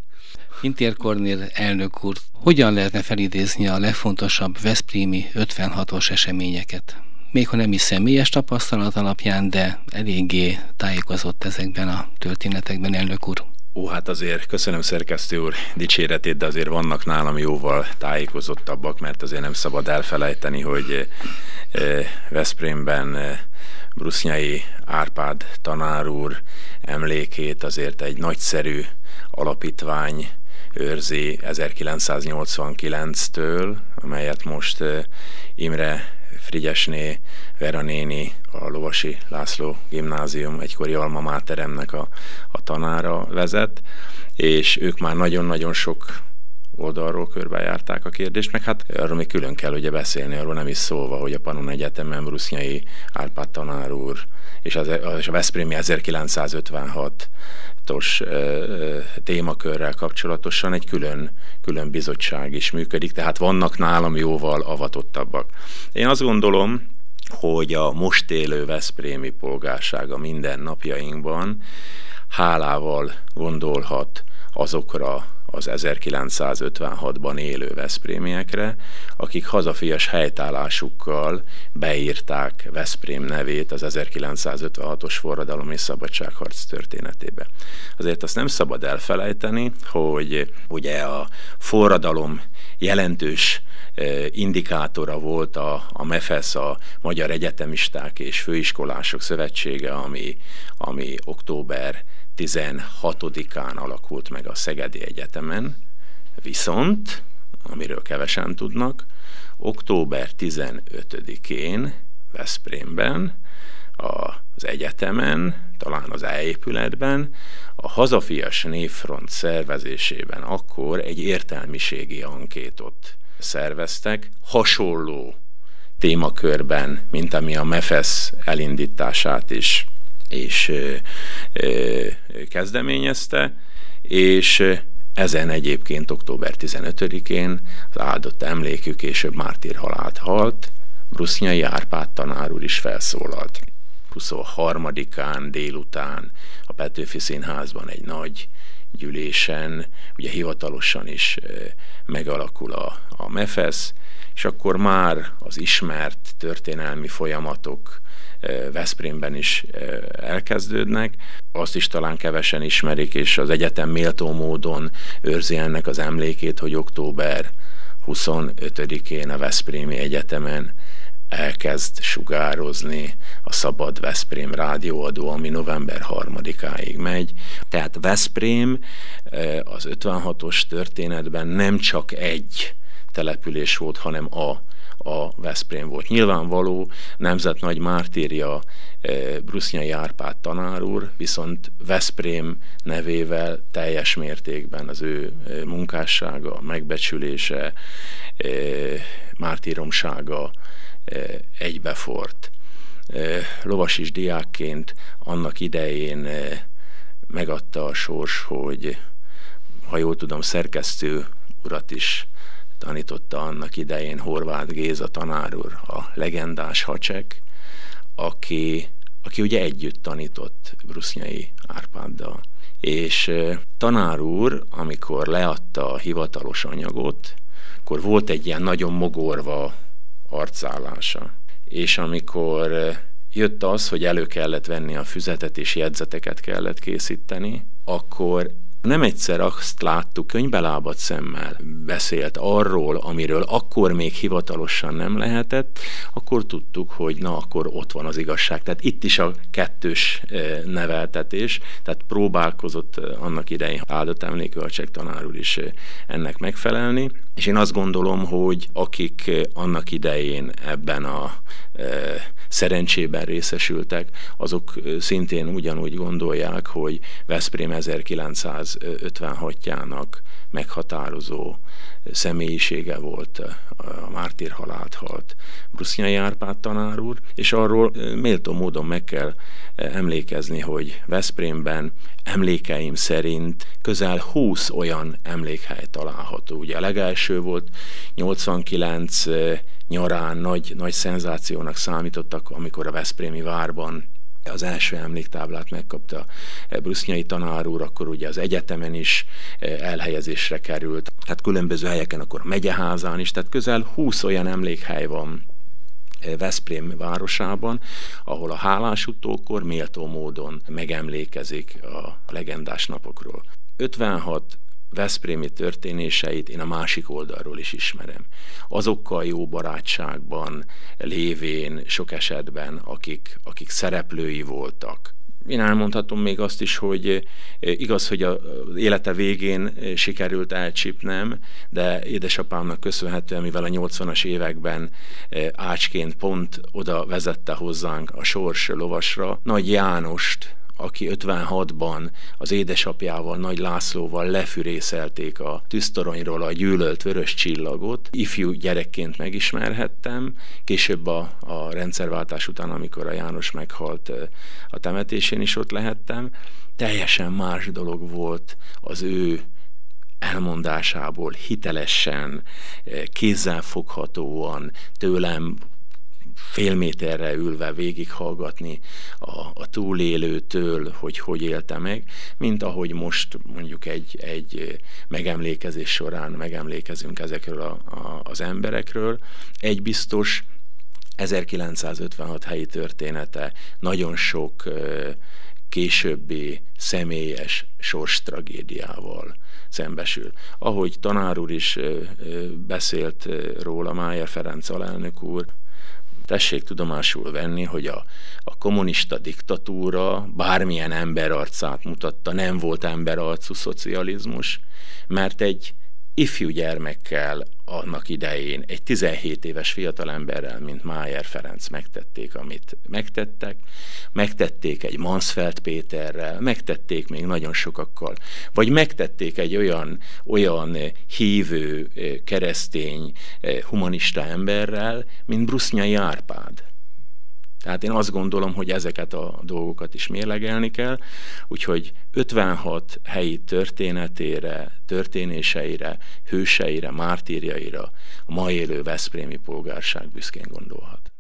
Intér 0.61 0.97
Kornél 0.97 1.49
elnök 1.53 2.05
úr, 2.05 2.17
hogyan 2.33 2.73
lehetne 2.73 3.03
felidézni 3.03 3.69
a 3.69 3.79
legfontosabb 3.79 4.61
Veszprémi 4.61 5.27
56-os 5.35 6.11
eseményeket? 6.11 6.97
Még 7.31 7.49
ha 7.49 7.57
nem 7.57 7.73
is 7.73 7.81
személyes 7.81 8.29
tapasztalat 8.29 8.97
alapján, 8.97 9.51
de 9.51 9.83
eléggé 9.91 10.59
tájékozott 10.77 11.45
ezekben 11.45 11.89
a 11.89 12.09
történetekben, 12.19 12.95
elnök 12.95 13.29
úr. 13.29 13.45
Ó, 13.75 13.87
hát 13.87 14.09
azért 14.09 14.47
köszönöm 14.47 14.81
szerkesztő 14.81 15.39
úr 15.39 15.55
dicséretét, 15.75 16.37
de 16.37 16.47
azért 16.47 16.69
vannak 16.69 17.05
nálam 17.05 17.39
jóval 17.39 17.87
tájékozottabbak, 17.99 19.01
mert 19.01 19.23
azért 19.23 19.43
nem 19.43 19.53
szabad 19.53 19.89
elfelejteni, 19.89 20.61
hogy 20.61 21.09
eh, 21.71 22.07
Veszprémben 22.29 23.17
eh, 23.17 23.39
Brusznyai 23.97 24.63
Árpád 24.85 25.47
tanár 25.63 26.07
úr 26.07 26.43
emlékét 26.81 27.65
azért 27.65 28.03
egy 28.03 28.19
nagyszerű 28.19 28.85
alapítvány 29.31 30.29
őrzi 30.75 31.39
1989-től, 31.43 33.77
amelyet 33.95 34.45
most 34.45 34.85
Imre 35.55 36.19
Frigyesné, 36.39 37.21
Vera 37.59 37.83
néni, 37.83 38.33
a 38.53 38.69
Lovasi 38.69 39.19
László 39.29 39.77
gimnázium 39.89 40.61
egykori 40.61 40.95
alma 40.95 41.21
máteremnek 41.21 41.93
a, 41.93 42.09
a 42.51 42.63
tanára 42.63 43.27
vezet, 43.31 43.83
és 44.37 44.79
ők 44.81 44.99
már 44.99 45.17
nagyon-nagyon 45.17 45.73
sok 45.73 46.23
oldalról 46.77 47.29
körbejárták 47.29 48.05
a 48.05 48.11
kérdést, 48.11 48.53
meg 48.53 48.63
hát 48.63 48.85
arról 48.97 49.17
még 49.17 49.27
külön 49.27 49.55
kell 49.55 49.73
ugye 49.73 49.91
beszélni, 49.91 50.37
arról 50.37 50.55
nem 50.55 50.69
is 50.69 50.77
szólva, 50.77 51.17
hogy 51.17 51.33
a 51.33 51.39
Panon 51.39 51.69
Egyetemen 51.69 52.25
Brusznyai 52.25 52.85
Árpád 53.13 53.49
tanár 53.49 53.93
úr 53.93 54.19
és, 54.65 54.77
az, 54.77 54.91
és 55.19 55.29
a 55.29 55.33
Veszprémi 55.33 55.75
1956 55.75 57.29
os 57.93 58.23
témakörrel 59.25 59.95
kapcsolatosan 59.95 60.73
egy 60.73 60.87
külön, 60.87 61.31
külön 61.61 61.91
bizottság 61.91 62.53
is 62.53 62.71
működik, 62.71 63.13
tehát 63.13 63.39
vannak 63.39 63.79
nálam 63.79 64.17
jóval 64.17 64.61
avatottabbak. 64.61 65.51
Én 65.93 66.07
azt 66.07 66.23
gondolom, 66.23 66.83
hogy 67.29 67.75
a 67.75 67.93
most 67.93 68.31
élő 68.31 68.65
Veszprémi 68.65 69.31
polgársága 69.31 70.19
minden 70.19 70.61
napjainkban 70.61 71.63
hálával 72.29 73.13
gondolhat 73.35 74.25
azokra 74.53 75.27
az 75.55 75.71
1956-ban 75.73 77.39
élő 77.39 77.73
Veszprémiekre, 77.75 78.77
akik 79.17 79.47
hazafias 79.47 80.09
helytállásukkal 80.09 81.43
beírták 81.73 82.69
Veszprém 82.73 83.23
nevét 83.23 83.73
az 83.73 83.85
1956-os 83.89 85.15
forradalom 85.21 85.71
és 85.71 85.81
szabadságharc 85.81 86.65
történetébe. 86.65 87.47
Azért 87.97 88.23
azt 88.23 88.35
nem 88.35 88.47
szabad 88.47 88.85
elfelejteni, 88.85 89.73
hogy 89.87 90.53
ugye 90.69 91.01
a 91.01 91.29
forradalom 91.59 92.41
jelentős 92.79 93.63
e, 93.95 94.05
indikátora 94.31 95.19
volt 95.19 95.57
a, 95.57 95.87
a 95.89 96.05
MEFESZ, 96.05 96.55
a 96.55 96.79
Magyar 97.01 97.31
Egyetemisták 97.31 98.19
és 98.19 98.41
Főiskolások 98.41 99.23
Szövetsége, 99.23 99.93
ami, 99.93 100.37
ami 100.77 101.15
október 101.25 102.05
16-án 102.37 103.77
alakult 103.77 104.31
meg 104.31 104.47
a 104.47 104.55
Szegedi 104.55 105.05
Egyetemen, 105.05 105.77
viszont, 106.43 107.23
amiről 107.63 108.03
kevesen 108.03 108.55
tudnak, 108.57 109.07
október 109.57 110.31
15-én 110.39 111.95
Veszprémben, 112.33 113.39
az 113.97 114.67
egyetemen, 114.67 115.73
talán 115.79 116.11
az 116.11 116.23
elépületben, 116.23 117.35
a 117.75 117.89
Hazafias 117.89 118.63
Névfront 118.63 119.29
szervezésében 119.29 120.43
akkor 120.43 120.99
egy 120.99 121.19
értelmiségi 121.19 122.23
ankétot 122.23 123.17
szerveztek, 123.39 124.31
hasonló 124.43 125.35
témakörben, 125.99 127.07
mint 127.11 127.35
ami 127.35 127.57
a 127.57 127.65
MEFESZ 127.65 128.33
elindítását 128.45 129.51
is 129.51 129.87
és 130.29 130.73
kezdeményezte, 132.49 133.57
és 134.03 134.79
ezen 135.15 135.51
egyébként 135.51 136.11
október 136.11 136.55
15-én 136.59 137.61
az 137.91 138.01
áldott 138.01 138.43
emlékű 138.43 138.93
később 138.93 139.35
mártír 139.35 139.77
halált 139.77 140.19
halt, 140.19 140.73
Brusznyai 141.11 141.63
Árpád 141.63 142.11
tanár 142.11 142.53
úr 142.53 142.63
is 142.63 142.79
felszólalt. 142.79 143.61
23-án 144.15 145.47
délután 145.51 146.33
a 146.65 146.73
Petőfi 146.73 147.19
Színházban 147.19 147.91
egy 147.91 148.05
nagy 148.05 148.49
gyűlésen, 148.93 149.87
ugye 150.19 150.31
hivatalosan 150.31 151.09
is 151.09 151.39
megalakul 152.07 152.73
a, 152.73 152.99
a 153.09 153.29
MEFESZ, 153.29 153.93
és 154.35 154.45
akkor 154.45 154.77
már 154.77 155.33
az 155.39 155.61
ismert 155.61 156.35
történelmi 156.39 157.09
folyamatok 157.09 158.01
Veszprémben 158.73 159.35
is 159.35 159.65
elkezdődnek. 160.13 161.15
Azt 161.53 161.77
is 161.77 161.87
talán 161.87 162.17
kevesen 162.17 162.63
ismerik, 162.63 163.15
és 163.15 163.39
az 163.39 163.51
egyetem 163.51 163.89
méltó 163.89 164.33
módon 164.33 164.91
őrzi 165.21 165.57
ennek 165.57 165.87
az 165.87 165.99
emlékét, 165.99 166.59
hogy 166.59 166.75
október 166.75 167.51
25-én 168.07 169.31
a 169.31 169.39
Veszprémi 169.39 169.97
Egyetemen 169.97 170.75
elkezd 171.29 172.01
sugározni 172.03 173.15
a 173.43 173.53
Szabad 173.53 174.01
Veszprém 174.01 174.55
rádióadó, 174.55 175.31
ami 175.31 175.49
november 175.49 176.01
3-áig 176.09 176.99
megy. 176.99 177.33
Tehát 177.69 177.99
Veszprém 178.01 178.79
az 179.65 179.89
56-os 179.91 180.63
történetben 180.69 181.47
nem 181.47 181.79
csak 181.79 182.13
egy 182.13 182.75
település 183.13 183.77
volt, 183.77 183.97
hanem 183.97 184.39
a 184.39 184.63
a 185.05 185.31
Veszprém 185.37 185.89
volt. 185.89 186.09
Nyilvánvaló 186.09 186.91
nemzet 187.17 187.61
nagy 187.61 187.79
mártírja 187.79 188.61
eh, 189.01 189.37
Brusznyai 189.45 189.91
Árpád 189.91 190.37
tanár 190.37 190.83
úr, 190.83 191.11
viszont 191.17 191.73
Veszprém 191.87 192.59
nevével 192.83 193.65
teljes 193.71 194.15
mértékben 194.15 194.89
az 194.89 195.03
ő 195.03 195.33
eh, 195.49 195.65
munkássága, 195.65 196.61
megbecsülése, 196.61 197.73
eh, 198.37 199.03
mártíromsága 199.39 200.51
egybefort. 201.59 202.51
Lovasis 203.63 204.13
diákként 204.13 204.95
annak 205.19 205.61
idején 205.61 206.29
megadta 207.27 207.85
a 207.85 207.95
sors, 207.95 208.43
hogy 208.43 208.99
ha 209.87 209.99
jól 209.99 210.17
tudom, 210.17 210.41
szerkesztő 210.41 211.27
urat 211.63 211.91
is 211.91 212.27
tanította 212.85 213.43
annak 213.43 213.77
idején 213.77 214.19
Horváth 214.19 214.73
Géza 214.73 215.09
tanár 215.09 215.55
úr, 215.55 215.73
a 215.87 216.11
legendás 216.15 216.83
hacsek, 216.83 217.43
aki, 218.15 218.89
aki 219.23 219.43
ugye 219.43 219.61
együtt 219.61 220.03
tanított 220.03 220.75
Brusznyai 220.87 221.53
Árpáddal. 221.67 222.41
És 222.81 223.31
tanár 223.79 224.21
úr, 224.21 224.65
amikor 224.71 225.27
leadta 225.27 225.93
a 225.93 225.99
hivatalos 225.99 226.65
anyagot, 226.65 227.35
akkor 227.79 228.01
volt 228.01 228.31
egy 228.31 228.47
ilyen 228.47 228.63
nagyon 228.63 228.93
mogorva 228.93 229.75
arcállása. 230.29 231.31
És 231.65 231.99
amikor 231.99 232.99
jött 233.33 233.63
az, 233.63 233.89
hogy 233.89 234.05
elő 234.05 234.27
kellett 234.27 234.67
venni 234.67 234.97
a 234.97 235.05
füzetet 235.05 235.59
és 235.59 235.77
jegyzeteket 235.77 236.41
kellett 236.41 236.79
készíteni, 236.79 237.67
akkor 237.85 238.51
nem 238.85 239.03
egyszer 239.03 239.41
azt 239.41 239.83
láttuk, 239.83 240.27
könybelábat 240.27 240.97
szemmel 240.97 241.57
beszélt 241.85 242.37
arról, 242.37 242.97
amiről 242.97 243.43
akkor 243.43 243.93
még 243.93 244.13
hivatalosan 244.13 244.95
nem 244.95 245.19
lehetett, 245.19 245.79
akkor 246.13 246.47
tudtuk, 246.47 246.91
hogy 246.91 247.17
na, 247.17 247.37
akkor 247.37 247.67
ott 247.73 247.93
van 247.93 248.07
az 248.07 248.17
igazság. 248.17 248.63
Tehát 248.63 248.85
itt 248.85 249.05
is 249.05 249.19
a 249.19 249.33
kettős 249.51 250.23
eh, 250.27 250.63
neveltetés, 250.65 251.61
tehát 251.83 252.03
próbálkozott 252.09 252.97
eh, 252.97 253.23
annak 253.23 253.51
idején 253.51 253.83
áldott 253.87 254.23
a 254.23 254.37
tanár 254.91 255.27
úr 255.27 255.37
is 255.37 255.57
eh, 255.57 255.71
ennek 256.07 256.39
megfelelni, 256.39 257.11
és 257.35 257.47
én 257.47 257.57
azt 257.57 257.73
gondolom, 257.73 258.25
hogy 258.25 258.69
akik 258.73 259.31
annak 259.53 259.91
idején 259.91 260.51
ebben 260.67 261.05
a 261.05 261.33
szerencsében 262.49 263.25
részesültek, 263.25 264.09
azok 264.37 264.73
szintén 264.99 265.49
ugyanúgy 265.49 265.95
gondolják, 265.95 266.67
hogy 266.67 267.01
Veszprém 267.27 267.71
1956-jának 267.75 270.07
meghatározó 270.51 271.57
személyisége 272.13 272.99
volt 272.99 273.39
a 273.77 274.11
mártír 274.11 274.51
halált 274.51 274.95
halt 274.95 275.37
Brusznyai 275.71 276.15
Árpád 276.15 276.59
tanár 276.59 276.99
úr, 276.99 277.19
és 277.35 277.53
arról 277.53 277.93
méltó 278.15 278.53
módon 278.53 278.85
meg 278.85 279.05
kell 279.05 279.35
emlékezni, 279.75 280.61
hogy 280.61 281.03
Veszprémben 281.07 281.93
emlékeim 282.23 282.95
szerint 282.95 283.67
közel 283.83 284.19
20 284.19 284.71
olyan 284.71 285.17
emlékhely 285.23 285.85
található. 285.91 286.57
Ugye 286.57 286.77
a 286.77 286.81
legelső 286.81 287.41
volt 287.41 287.69
89 288.15 289.25
nyarán 289.89 290.37
nagy, 290.37 290.73
nagy 290.77 290.93
szenzációnak 290.93 291.77
számítottak, 291.77 292.51
amikor 292.51 292.87
a 292.87 292.93
Veszprémi 292.93 293.43
várban 293.43 294.09
az 294.53 294.63
első 294.63 294.97
emléktáblát 294.97 295.71
megkapta 295.71 296.27
Brusznyai 296.83 297.23
tanár 297.23 297.67
úr, 297.67 297.83
akkor 297.83 298.09
ugye 298.09 298.29
az 298.29 298.39
egyetemen 298.39 298.95
is 298.95 299.27
elhelyezésre 299.61 300.59
került, 300.59 301.13
tehát 301.25 301.41
különböző 301.41 301.87
helyeken, 301.87 302.21
akkor 302.21 302.41
a 302.45 302.49
megyeházán 302.49 303.21
is, 303.21 303.31
tehát 303.31 303.49
közel 303.49 303.91
20 303.95 304.25
olyan 304.25 304.47
emlékhely 304.47 305.07
van 305.07 305.45
Veszprém 306.39 306.95
városában, 306.99 307.81
ahol 308.25 308.51
a 308.51 308.55
hálás 308.57 309.07
utókor 309.07 309.63
méltó 309.63 310.07
módon 310.07 310.63
megemlékezik 310.69 311.79
a 311.83 312.33
legendás 312.33 312.87
napokról. 312.87 313.45
56 313.77 314.59
Veszprémi 314.91 315.49
történéseit 315.49 316.49
én 316.49 316.61
a 316.61 316.65
másik 316.65 317.11
oldalról 317.11 317.59
is 317.59 317.73
ismerem. 317.73 318.27
Azokkal 318.69 319.25
jó 319.25 319.47
barátságban 319.47 320.65
lévén 320.99 321.83
sok 321.87 322.13
esetben, 322.13 322.77
akik, 322.77 323.39
akik 323.43 323.71
szereplői 323.71 324.43
voltak. 324.43 325.15
Én 325.47 325.61
elmondhatom 325.61 326.21
még 326.21 326.41
azt 326.41 326.61
is, 326.61 326.77
hogy 326.77 327.09
eh, 327.09 327.21
igaz, 327.61 328.09
hogy 328.09 328.23
az 328.23 328.39
élete 328.77 329.13
végén 329.13 329.67
eh, 329.67 329.97
sikerült 329.97 330.53
elcsípnem, 330.53 331.39
de 331.71 332.05
édesapámnak 332.05 332.81
köszönhetően, 332.81 333.43
mivel 333.43 333.65
a 333.65 333.69
80-as 333.69 334.25
években 334.25 334.91
eh, 335.29 335.49
ácsként 335.55 336.15
pont 336.15 336.61
oda 336.73 337.07
vezette 337.07 337.53
hozzánk 337.53 338.11
a 338.11 338.25
sors 338.25 338.69
lovasra, 338.69 339.41
Nagy 339.43 339.71
Jánost, 339.71 340.57
aki 340.77 341.09
56-ban 341.11 342.11
az 342.37 342.51
édesapjával, 342.51 343.37
Nagy 343.37 343.59
Lászlóval 343.59 344.27
lefürészelték 344.27 345.41
a 345.41 345.63
tűztoronyról 345.69 346.43
a 346.43 346.53
gyűlölt 346.53 347.03
vörös 347.03 347.35
csillagot. 347.35 348.09
Ifjú 348.13 348.51
gyerekként 348.51 349.19
megismerhettem, 349.19 350.35
később 350.65 351.07
a, 351.07 351.37
a 351.41 351.73
rendszerváltás 351.73 352.49
után, 352.49 352.71
amikor 352.71 353.07
a 353.07 353.13
János 353.13 353.51
meghalt 353.51 354.13
a 354.69 354.79
temetésén 354.79 355.41
is 355.41 355.57
ott 355.57 355.71
lehettem. 355.71 356.31
Teljesen 356.77 357.33
más 357.33 357.67
dolog 357.67 358.11
volt 358.11 358.57
az 358.81 359.03
ő 359.03 359.43
elmondásából 360.19 361.33
hitelesen, 361.33 362.43
kézzelfoghatóan 363.13 364.73
tőlem 364.99 365.57
fél 366.35 366.75
méterre 366.75 367.33
ülve 367.33 367.73
végighallgatni 367.73 368.81
a, 369.19 369.41
a 369.55 369.67
túlélőtől, 369.71 370.95
hogy 370.97 371.19
hogy 371.19 371.43
élte 371.43 371.79
meg, 371.79 372.05
mint 372.37 372.63
ahogy 372.63 372.93
most 372.93 373.39
mondjuk 373.43 373.87
egy, 373.87 374.19
egy 374.21 374.79
megemlékezés 375.09 375.93
során 375.93 376.33
megemlékezünk 376.33 377.19
ezekről 377.19 377.61
a, 377.61 377.71
a, 377.71 378.21
az 378.25 378.41
emberekről. 378.41 379.19
Egy 379.61 379.83
biztos, 379.83 380.45
1956 381.17 382.45
helyi 382.45 382.67
története 382.67 383.53
nagyon 383.79 384.17
sok 384.17 384.69
későbbi 385.69 386.63
személyes 386.77 387.67
sors 387.79 388.23
tragédiával 388.23 389.37
szembesül. 389.69 390.33
Ahogy 390.59 390.97
tanár 391.01 391.39
úr 391.39 391.51
is 391.51 391.79
beszélt 392.67 393.29
róla, 393.63 393.93
Májer 393.93 394.29
Ferenc 394.29 394.69
alelnök 394.69 395.23
úr, 395.23 395.47
tessék 396.25 396.63
tudomásul 396.63 397.33
venni, 397.33 397.63
hogy 397.63 397.87
a, 397.87 398.05
a 398.39 398.59
kommunista 398.59 399.19
diktatúra 399.19 400.29
bármilyen 400.37 400.93
emberarcát 400.93 401.85
mutatta, 401.85 402.33
nem 402.33 402.59
volt 402.59 402.85
emberarcú 402.85 403.55
szocializmus, 403.55 404.61
mert 405.07 405.41
egy 405.41 405.75
ifjú 406.15 406.49
gyermekkel 406.49 407.45
annak 407.65 408.09
idején 408.09 408.65
egy 408.67 408.83
17 408.83 409.45
éves 409.45 409.73
fiatalemberrel, 409.73 410.61
mint 410.61 410.85
Májer 410.85 411.25
Ferenc 411.25 411.69
megtették, 411.69 412.35
amit 412.35 412.77
megtettek, 412.89 413.57
megtették 414.13 414.85
egy 414.85 414.99
Mansfeld 414.99 415.59
Péterrel, 415.59 416.41
megtették 416.41 417.09
még 417.09 417.25
nagyon 417.25 417.53
sokakkal, 417.53 418.15
vagy 418.53 418.69
megtették 418.69 419.39
egy 419.39 419.57
olyan, 419.57 419.99
olyan 420.25 420.77
hívő, 421.17 421.91
keresztény, 422.25 423.13
humanista 423.63 424.25
emberrel, 424.25 425.05
mint 425.27 425.47
Brusznyai 425.47 425.95
Árpád 425.95 426.74
tehát 427.65 427.85
én 427.85 427.91
azt 427.91 428.11
gondolom, 428.11 428.55
hogy 428.55 428.71
ezeket 428.71 429.13
a 429.15 429.41
dolgokat 429.43 429.95
is 429.95 430.07
mérlegelni 430.07 430.71
kell, 430.71 430.99
úgyhogy 431.49 431.93
56 432.11 433.01
helyi 433.05 433.39
történetére, 433.39 434.81
történéseire, 434.87 435.99
hőseire, 436.29 436.91
mártírjaira 436.91 437.91
a 438.27 438.33
ma 438.33 438.51
élő 438.51 438.83
Veszprémi 438.83 439.37
polgárság 439.37 440.09
büszkén 440.09 440.47
gondolhat. 440.49 441.14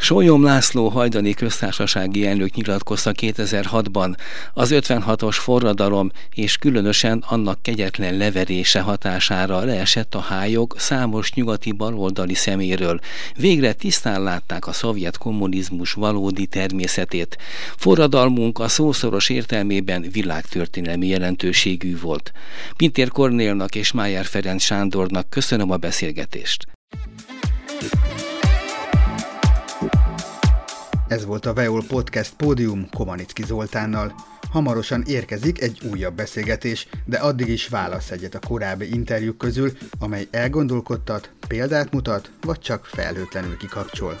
Sólyom 0.00 0.42
László 0.42 0.88
hajdani 0.88 1.34
köztársasági 1.34 2.26
elnök 2.26 2.54
nyilatkozta 2.54 3.12
2006-ban 3.14 4.16
az 4.54 4.70
56-os 4.74 5.36
forradalom 5.38 6.10
és 6.34 6.56
különösen 6.56 7.24
annak 7.26 7.62
kegyetlen 7.62 8.16
leverése 8.16 8.80
hatására 8.80 9.60
leesett 9.60 10.14
a 10.14 10.20
hályok 10.20 10.74
számos 10.78 11.32
nyugati 11.32 11.72
baloldali 11.72 12.34
szeméről. 12.34 13.00
Végre 13.36 13.72
tisztán 13.72 14.22
látták 14.22 14.66
a 14.66 14.72
szovjet 14.72 15.18
kommunizmus 15.18 15.92
valódi 15.92 16.46
természetét. 16.46 17.38
Forradalmunk 17.76 18.58
a 18.58 18.68
szószoros 18.68 19.28
értelmében 19.28 20.06
világtörténelmi 20.12 21.06
jelentőségű 21.06 21.98
volt. 22.00 22.32
Pintér 22.76 23.08
Kornélnak 23.08 23.74
és 23.74 23.92
Májer 23.92 24.24
Ferenc 24.24 24.62
Sándornak 24.62 25.30
köszönöm 25.30 25.70
a 25.70 25.76
beszélgetést. 25.76 26.77
Ez 31.08 31.24
volt 31.24 31.46
a 31.46 31.52
Veol 31.52 31.84
Podcast 31.86 32.34
Pódium 32.34 32.88
Komanicki 32.90 33.44
Zoltánnal. 33.44 34.14
Hamarosan 34.50 35.02
érkezik 35.06 35.60
egy 35.60 35.80
újabb 35.90 36.14
beszélgetés, 36.14 36.88
de 37.04 37.18
addig 37.18 37.48
is 37.48 37.68
válasz 37.68 38.10
egyet 38.10 38.34
a 38.34 38.46
korábbi 38.46 38.92
interjúk 38.94 39.38
közül, 39.38 39.72
amely 39.98 40.28
elgondolkodtat, 40.30 41.30
példát 41.48 41.92
mutat, 41.92 42.30
vagy 42.40 42.58
csak 42.58 42.84
felhőtlenül 42.84 43.56
kikapcsol. 43.56 44.18